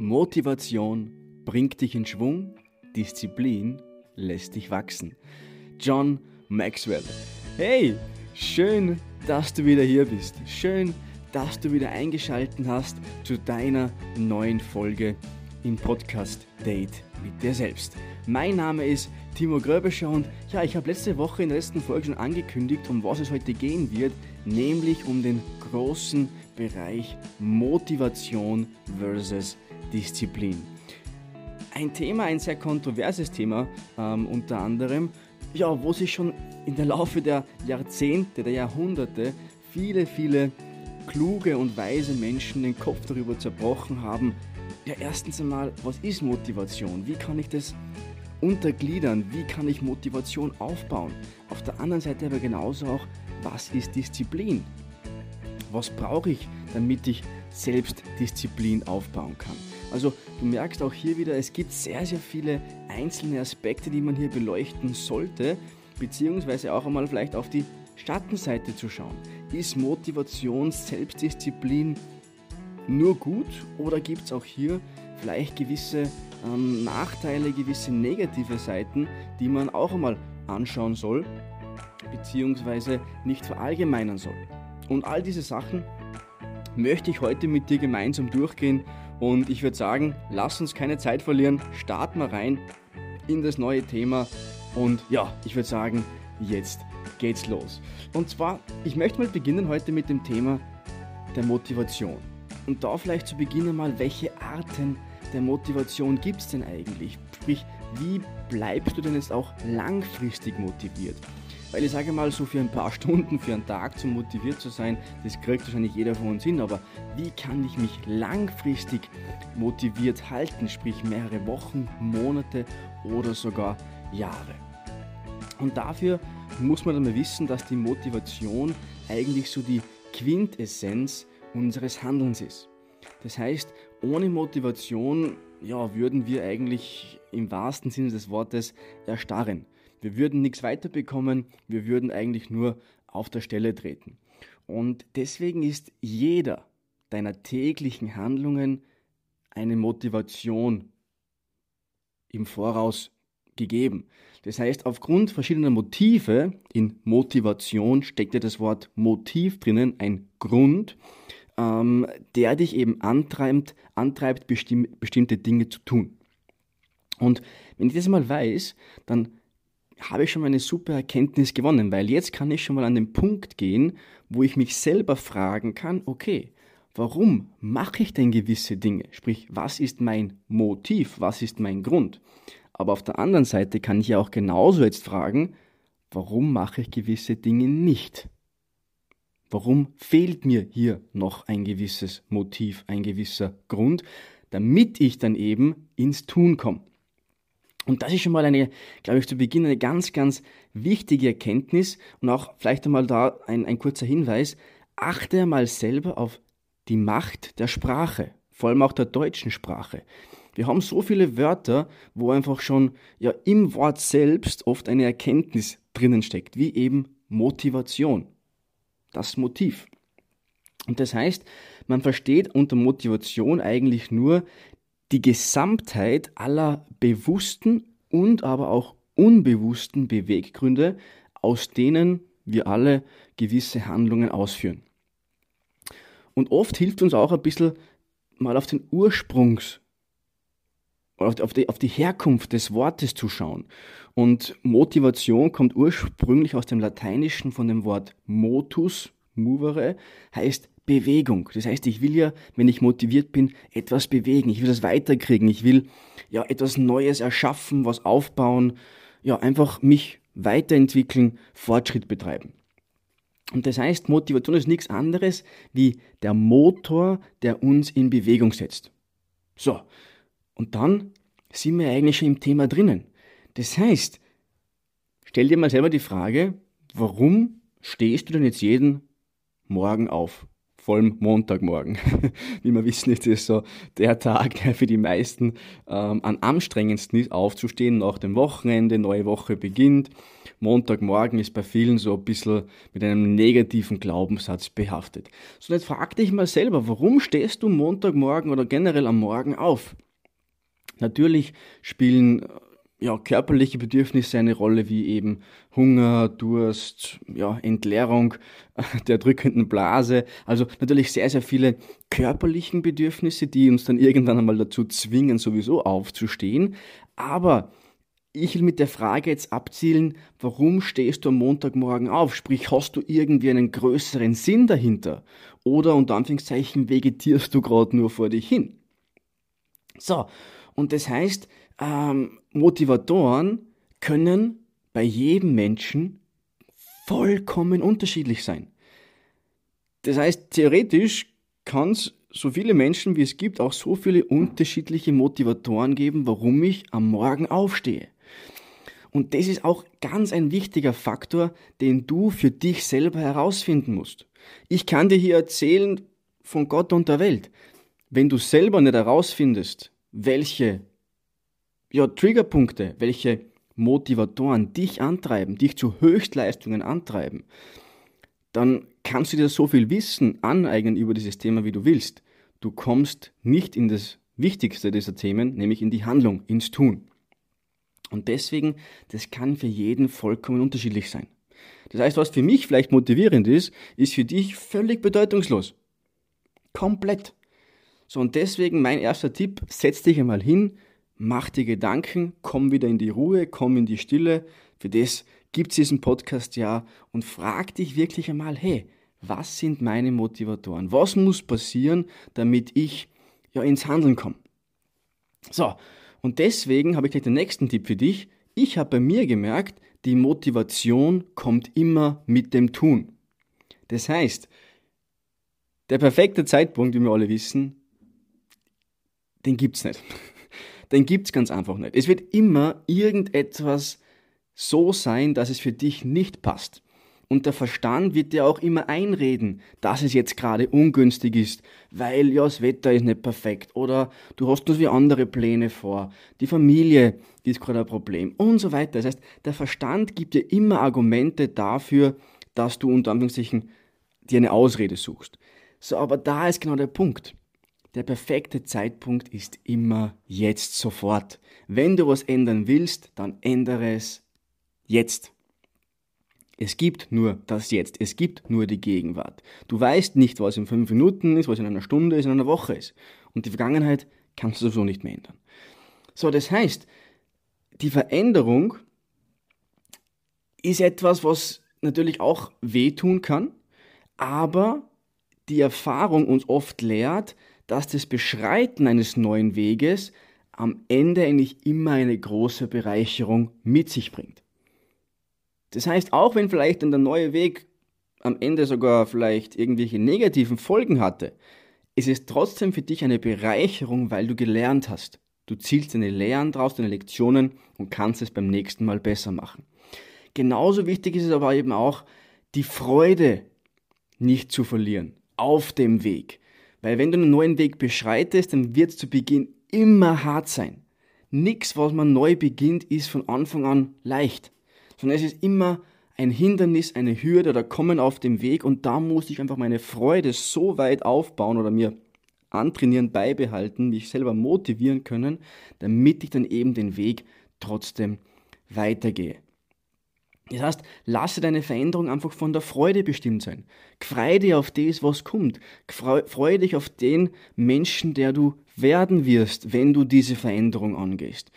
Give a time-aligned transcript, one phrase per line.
[0.00, 1.10] Motivation
[1.44, 2.54] bringt dich in Schwung,
[2.94, 3.82] Disziplin
[4.14, 5.16] lässt dich wachsen.
[5.80, 7.02] John Maxwell.
[7.56, 7.96] Hey,
[8.32, 10.36] schön, dass du wieder hier bist.
[10.46, 10.94] Schön,
[11.32, 15.16] dass du wieder eingeschaltet hast zu deiner neuen Folge
[15.64, 17.96] im Podcast Date mit dir selbst.
[18.28, 22.06] Mein Name ist Timo Gröbescher und ja, ich habe letzte Woche in der letzten Folge
[22.06, 24.12] schon angekündigt, um was es heute gehen wird,
[24.44, 25.42] nämlich um den
[25.72, 28.68] großen Bereich Motivation
[28.98, 29.56] versus
[29.92, 30.62] Disziplin.
[31.74, 35.10] Ein Thema, ein sehr kontroverses Thema ähm, unter anderem,
[35.54, 36.32] ja, wo sich schon
[36.66, 39.32] in der Laufe der Jahrzehnte, der Jahrhunderte
[39.72, 40.50] viele, viele
[41.06, 44.34] kluge und weise Menschen den Kopf darüber zerbrochen haben.
[44.84, 47.06] Ja, erstens einmal, was ist Motivation?
[47.06, 47.74] Wie kann ich das
[48.40, 49.24] untergliedern?
[49.30, 51.12] Wie kann ich Motivation aufbauen?
[51.50, 53.06] Auf der anderen Seite aber genauso auch,
[53.42, 54.64] was ist Disziplin?
[55.72, 59.56] Was brauche ich, damit ich selbst Disziplin aufbauen kann?
[59.90, 64.16] Also du merkst auch hier wieder, es gibt sehr, sehr viele einzelne Aspekte, die man
[64.16, 65.56] hier beleuchten sollte,
[65.98, 67.64] beziehungsweise auch einmal vielleicht auf die
[67.96, 69.16] Schattenseite zu schauen.
[69.52, 71.96] Ist Motivation, Selbstdisziplin
[72.86, 73.46] nur gut
[73.78, 74.80] oder gibt es auch hier
[75.16, 76.04] vielleicht gewisse
[76.46, 79.08] ähm, Nachteile, gewisse negative Seiten,
[79.40, 81.24] die man auch einmal anschauen soll,
[82.10, 84.36] beziehungsweise nicht verallgemeinern soll?
[84.88, 85.84] Und all diese Sachen
[86.76, 88.84] möchte ich heute mit dir gemeinsam durchgehen
[89.20, 92.58] und ich würde sagen, lass uns keine Zeit verlieren, starten wir rein
[93.26, 94.26] in das neue Thema
[94.74, 96.04] und ja, ich würde sagen,
[96.40, 96.80] jetzt
[97.18, 97.80] geht's los.
[98.14, 100.60] Und zwar, ich möchte mal beginnen heute mit dem Thema
[101.34, 102.18] der Motivation.
[102.66, 104.98] Und da vielleicht zu Beginn mal, welche Arten
[105.32, 107.18] der Motivation gibt es denn eigentlich?
[107.34, 107.64] Sprich,
[107.98, 111.16] wie bleibst du denn jetzt auch langfristig motiviert?
[111.70, 114.70] Weil ich sage mal, so für ein paar Stunden, für einen Tag zu motiviert zu
[114.70, 116.60] sein, das kriegt wahrscheinlich jeder von uns hin.
[116.60, 116.80] Aber
[117.16, 119.08] wie kann ich mich langfristig
[119.54, 120.68] motiviert halten?
[120.68, 122.64] Sprich mehrere Wochen, Monate
[123.04, 123.76] oder sogar
[124.12, 124.54] Jahre.
[125.60, 126.20] Und dafür
[126.60, 128.74] muss man dann mal wissen, dass die Motivation
[129.08, 129.82] eigentlich so die
[130.12, 132.68] Quintessenz unseres Handelns ist.
[133.22, 133.72] Das heißt,
[134.02, 138.74] ohne Motivation ja, würden wir eigentlich im wahrsten Sinne des Wortes
[139.06, 139.66] erstarren.
[140.00, 144.18] Wir würden nichts weiterbekommen, wir würden eigentlich nur auf der Stelle treten.
[144.66, 146.66] Und deswegen ist jeder
[147.10, 148.82] deiner täglichen Handlungen
[149.50, 150.92] eine Motivation
[152.30, 153.10] im Voraus
[153.56, 154.06] gegeben.
[154.42, 160.96] Das heißt, aufgrund verschiedener Motive, in Motivation steckt ja das Wort Motiv drinnen, ein Grund,
[161.56, 166.18] ähm, der dich eben antreibt, antreibt bestimm bestimmte Dinge zu tun.
[167.18, 167.42] Und
[167.76, 168.76] wenn ich das mal weiß,
[169.06, 169.37] dann
[170.00, 172.94] habe ich schon mal eine super Erkenntnis gewonnen, weil jetzt kann ich schon mal an
[172.94, 173.98] den Punkt gehen,
[174.28, 176.52] wo ich mich selber fragen kann, okay,
[176.94, 179.04] warum mache ich denn gewisse Dinge?
[179.10, 181.20] Sprich, was ist mein Motiv?
[181.20, 182.20] Was ist mein Grund?
[182.72, 185.54] Aber auf der anderen Seite kann ich ja auch genauso jetzt fragen,
[186.10, 188.28] warum mache ich gewisse Dinge nicht?
[189.50, 194.02] Warum fehlt mir hier noch ein gewisses Motiv, ein gewisser Grund,
[194.50, 196.80] damit ich dann eben ins Tun komme?
[197.88, 198.68] Und das ist schon mal eine,
[199.02, 200.42] glaube ich, zu Beginn eine ganz, ganz
[200.74, 204.56] wichtige Erkenntnis und auch vielleicht einmal da ein, ein kurzer Hinweis.
[204.94, 206.38] Achte mal selber auf
[206.88, 210.02] die Macht der Sprache, vor allem auch der deutschen Sprache.
[210.54, 215.78] Wir haben so viele Wörter, wo einfach schon ja im Wort selbst oft eine Erkenntnis
[215.94, 218.26] drinnen steckt, wie eben Motivation.
[219.12, 219.86] Das Motiv.
[220.86, 221.44] Und das heißt,
[221.86, 224.44] man versteht unter Motivation eigentlich nur
[225.12, 230.96] die Gesamtheit aller bewussten und aber auch unbewussten Beweggründe,
[231.34, 233.02] aus denen wir alle
[233.36, 234.82] gewisse Handlungen ausführen.
[236.34, 237.72] Und oft hilft uns auch ein bisschen
[238.38, 239.80] mal auf den Ursprungs
[241.18, 243.66] auf die, auf die Herkunft des Wortes zu schauen.
[244.14, 249.96] Und Motivation kommt ursprünglich aus dem Lateinischen von dem Wort motus, movere,
[250.34, 251.50] heißt Bewegung.
[251.52, 254.48] Das heißt, ich will ja, wenn ich motiviert bin, etwas bewegen.
[254.48, 255.46] Ich will das weiterkriegen.
[255.46, 255.86] Ich will
[256.30, 258.72] ja etwas Neues erschaffen, was aufbauen.
[259.22, 262.54] Ja, einfach mich weiterentwickeln, Fortschritt betreiben.
[263.52, 268.90] Und das heißt, Motivation ist nichts anderes wie der Motor, der uns in Bewegung setzt.
[269.56, 269.80] So.
[270.54, 271.12] Und dann
[271.52, 273.04] sind wir eigentlich schon im Thema drinnen.
[273.54, 274.20] Das heißt,
[275.24, 276.54] stell dir mal selber die Frage,
[276.94, 279.02] warum stehst du denn jetzt jeden
[279.66, 280.46] Morgen auf?
[280.88, 281.98] Vor allem Montagmorgen.
[282.62, 283.62] Wie wir wissen, ist es so
[283.98, 285.52] der Tag, der für die meisten
[285.86, 290.08] ähm, am anstrengendsten ist, aufzustehen nach dem Wochenende, neue Woche beginnt.
[290.60, 292.62] Montagmorgen ist bei vielen so ein bisschen
[292.94, 295.28] mit einem negativen Glaubenssatz behaftet.
[295.58, 299.94] So, jetzt frag dich mal selber, warum stehst du Montagmorgen oder generell am Morgen auf?
[301.00, 301.52] Natürlich
[301.82, 302.46] spielen
[303.00, 305.40] ja, körperliche Bedürfnisse eine Rolle, wie eben
[305.76, 308.34] Hunger, Durst, ja, Entleerung
[309.06, 310.24] der drückenden Blase.
[310.46, 311.76] Also natürlich sehr, sehr viele
[312.10, 316.74] körperlichen Bedürfnisse, die uns dann irgendwann einmal dazu zwingen, sowieso aufzustehen.
[317.14, 317.70] Aber
[318.32, 322.34] ich will mit der Frage jetzt abzielen, warum stehst du am Montagmorgen auf?
[322.34, 325.24] Sprich, hast du irgendwie einen größeren Sinn dahinter?
[325.64, 328.80] Oder unter Anführungszeichen vegetierst du gerade nur vor dich hin?
[329.98, 330.26] So,
[330.74, 331.48] und das heißt,
[331.80, 333.66] ähm, Motivatoren
[334.00, 336.20] können bei jedem Menschen
[337.06, 338.68] vollkommen unterschiedlich sein.
[340.02, 341.34] Das heißt, theoretisch
[341.64, 346.62] kann es so viele Menschen, wie es gibt, auch so viele unterschiedliche Motivatoren geben, warum
[346.62, 348.08] ich am Morgen aufstehe.
[349.10, 354.26] Und das ist auch ganz ein wichtiger Faktor, den du für dich selber herausfinden musst.
[354.68, 356.00] Ich kann dir hier erzählen
[356.42, 357.50] von Gott und der Welt.
[358.10, 360.80] Wenn du selber nicht herausfindest, welche
[361.90, 363.40] ja, Triggerpunkte, welche
[363.76, 367.44] Motivatoren dich antreiben, dich zu Höchstleistungen antreiben,
[368.52, 372.22] dann kannst du dir so viel Wissen aneignen über dieses Thema, wie du willst.
[372.60, 377.08] Du kommst nicht in das Wichtigste dieser Themen, nämlich in die Handlung, ins Tun.
[378.10, 378.76] Und deswegen,
[379.08, 381.26] das kann für jeden vollkommen unterschiedlich sein.
[381.90, 385.74] Das heißt, was für mich vielleicht motivierend ist, ist für dich völlig bedeutungslos.
[386.72, 387.34] Komplett.
[388.06, 390.78] So, und deswegen mein erster Tipp, setz dich einmal hin,
[391.18, 394.46] mach dir Gedanken, komm wieder in die Ruhe, komm in die Stille.
[394.78, 398.86] Für das gibt es diesen Podcast ja und frag dich wirklich einmal, hey,
[399.20, 400.92] was sind meine Motivatoren?
[400.92, 403.08] Was muss passieren, damit ich
[403.52, 404.36] ja ins Handeln komme?
[405.50, 405.74] So,
[406.20, 408.28] und deswegen habe ich gleich den nächsten Tipp für dich.
[408.54, 413.12] Ich habe bei mir gemerkt, die Motivation kommt immer mit dem Tun.
[413.88, 414.48] Das heißt,
[415.90, 417.80] der perfekte Zeitpunkt, wie wir alle wissen,
[419.44, 420.02] den gibt's nicht
[420.92, 421.94] den gibt's ganz einfach nicht.
[421.94, 424.00] Es wird immer irgendetwas
[424.54, 426.82] so sein, dass es für dich nicht passt.
[427.30, 432.30] Und der Verstand wird dir auch immer einreden, dass es jetzt gerade ungünstig ist, weil
[432.30, 436.46] ja das Wetter ist nicht perfekt oder du hast nur wie andere Pläne vor, die
[436.46, 438.92] Familie, die ist gerade ein Problem und so weiter.
[438.92, 442.16] Das heißt, der Verstand gibt dir immer Argumente dafür,
[442.54, 443.68] dass du unter Anführungszeichen
[444.22, 445.38] dir eine Ausrede suchst.
[445.80, 447.34] So, aber da ist genau der Punkt.
[447.94, 451.40] Der perfekte Zeitpunkt ist immer jetzt sofort.
[451.66, 454.22] Wenn du was ändern willst, dann ändere es
[454.86, 455.32] jetzt.
[456.58, 459.42] Es gibt nur das Jetzt, es gibt nur die Gegenwart.
[459.68, 462.46] Du weißt nicht, was in fünf Minuten ist, was in einer Stunde ist, in einer
[462.46, 462.94] Woche ist.
[463.32, 465.36] Und die Vergangenheit kannst du sowieso nicht mehr ändern.
[466.14, 466.86] So, das heißt,
[467.80, 468.74] die Veränderung
[470.62, 473.52] ist etwas, was natürlich auch wehtun kann,
[474.16, 474.82] aber
[475.48, 477.36] die Erfahrung uns oft lehrt,
[477.68, 480.12] dass das Beschreiten eines neuen Weges
[480.50, 484.42] am Ende eigentlich immer eine große Bereicherung mit sich bringt.
[485.70, 487.66] Das heißt, auch wenn vielleicht dann der neue Weg
[488.20, 491.32] am Ende sogar vielleicht irgendwelche negativen Folgen hatte,
[491.94, 495.20] ist es trotzdem für dich eine Bereicherung, weil du gelernt hast.
[495.46, 499.64] Du zielst deine Lehren draus, deine Lektionen und kannst es beim nächsten Mal besser machen.
[500.34, 502.04] Genauso wichtig ist es aber eben auch,
[502.54, 503.42] die Freude
[504.18, 506.40] nicht zu verlieren auf dem Weg.
[506.80, 510.82] Weil wenn du einen neuen Weg beschreitest, dann wird es zu Beginn immer hart sein.
[511.30, 514.52] Nichts, was man neu beginnt, ist von Anfang an leicht.
[514.96, 515.82] Sondern es ist immer
[516.16, 519.78] ein Hindernis, eine Hürde oder Kommen auf dem Weg und da muss ich einfach meine
[519.78, 521.96] Freude so weit aufbauen oder mir
[522.50, 525.38] antrainieren, beibehalten, mich selber motivieren können,
[525.78, 527.24] damit ich dann eben den Weg
[527.60, 528.18] trotzdem
[528.68, 529.36] weitergehe.
[530.50, 533.64] Das heißt, lasse deine Veränderung einfach von der Freude bestimmt sein.
[534.00, 535.60] Freu dich auf das, was kommt.
[535.88, 541.50] Freue dich auf den Menschen, der du werden wirst, wenn du diese Veränderung angehst.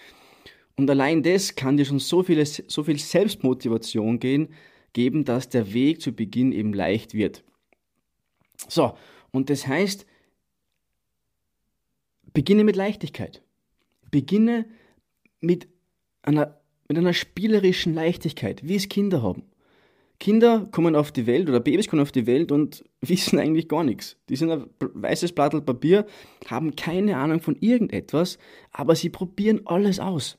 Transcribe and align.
Und 0.76 0.90
allein 0.90 1.24
das 1.24 1.56
kann 1.56 1.78
dir 1.78 1.86
schon 1.86 2.00
so, 2.00 2.24
viele, 2.24 2.46
so 2.46 2.84
viel 2.84 2.98
Selbstmotivation 2.98 4.20
gehen, 4.20 4.50
geben, 4.94 5.26
dass 5.26 5.50
der 5.50 5.74
Weg 5.74 6.02
zu 6.02 6.12
Beginn 6.12 6.52
eben 6.52 6.74
leicht 6.74 7.14
wird. 7.14 7.44
So, 8.68 8.98
und 9.32 9.50
das 9.50 9.68
heißt, 9.68 10.06
beginne 12.34 12.64
mit 12.64 12.76
Leichtigkeit. 12.76 13.42
Beginne 14.10 14.66
mit 15.40 15.68
einer 16.24 16.61
mit 16.92 16.98
einer 16.98 17.14
spielerischen 17.14 17.94
Leichtigkeit, 17.94 18.68
wie 18.68 18.76
es 18.76 18.90
Kinder 18.90 19.22
haben. 19.22 19.44
Kinder 20.20 20.68
kommen 20.72 20.94
auf 20.98 21.14
die 21.14 21.26
Welt 21.26 21.48
oder 21.48 21.62
Babys 21.62 21.88
kommen 21.88 22.02
auf 22.02 22.12
die 22.12 22.28
Welt 22.28 22.52
und 22.52 22.84
wissen 23.02 23.40
eigentlich 23.40 23.70
gar 23.70 23.86
nichts. 23.86 24.18
Die 24.28 24.36
sind 24.36 24.52
ein 24.52 24.66
weißes 24.80 25.32
Blatt 25.32 25.66
Papier, 25.66 26.06
haben 26.48 26.76
keine 26.76 27.16
Ahnung 27.16 27.40
von 27.40 27.56
irgendetwas, 27.56 28.38
aber 28.74 28.96
sie 28.96 29.10
probieren 29.10 29.62
alles 29.64 30.02
aus. 30.02 30.38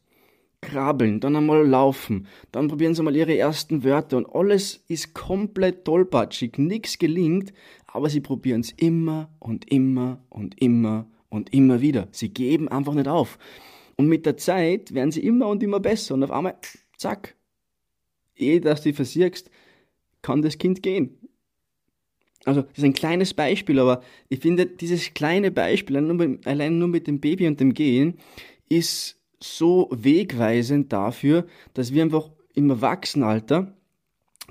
krabbeln, 0.60 1.20
dann 1.20 1.36
einmal 1.36 1.66
laufen, 1.66 2.26
dann 2.52 2.68
probieren 2.68 2.94
sie 2.94 3.02
mal 3.02 3.16
ihre 3.16 3.36
ersten 3.36 3.82
Wörter 3.82 4.18
und 4.18 4.26
alles 4.34 4.84
ist 4.88 5.14
komplett 5.14 5.86
tollpatschig, 5.86 6.58
nichts 6.58 6.98
gelingt, 6.98 7.54
aber 7.86 8.10
sie 8.10 8.20
probieren 8.20 8.60
es 8.60 8.72
immer 8.72 9.30
und 9.38 9.72
immer 9.72 10.22
und 10.28 10.60
immer 10.60 11.06
und 11.30 11.54
immer 11.54 11.80
wieder. 11.80 12.08
Sie 12.10 12.28
geben 12.28 12.68
einfach 12.68 12.92
nicht 12.92 13.08
auf. 13.08 13.38
Und 14.02 14.08
mit 14.08 14.26
der 14.26 14.36
Zeit 14.36 14.94
werden 14.94 15.12
sie 15.12 15.24
immer 15.24 15.46
und 15.46 15.62
immer 15.62 15.78
besser 15.78 16.14
und 16.14 16.24
auf 16.24 16.32
einmal, 16.32 16.56
zack, 16.96 17.36
ehe 18.34 18.60
dass 18.60 18.82
du 18.82 18.92
versiegst, 18.92 19.48
kann 20.22 20.42
das 20.42 20.58
Kind 20.58 20.82
gehen. 20.82 21.20
Also, 22.44 22.62
das 22.62 22.78
ist 22.78 22.82
ein 22.84 22.94
kleines 22.94 23.32
Beispiel, 23.32 23.78
aber 23.78 24.02
ich 24.28 24.40
finde, 24.40 24.66
dieses 24.66 25.14
kleine 25.14 25.52
Beispiel, 25.52 25.96
allein 26.44 26.80
nur 26.80 26.88
mit 26.88 27.06
dem 27.06 27.20
Baby 27.20 27.46
und 27.46 27.60
dem 27.60 27.74
Gehen, 27.74 28.18
ist 28.68 29.20
so 29.38 29.88
wegweisend 29.92 30.92
dafür, 30.92 31.46
dass 31.72 31.94
wir 31.94 32.02
einfach 32.02 32.28
im 32.54 32.70
Erwachsenenalter 32.70 33.72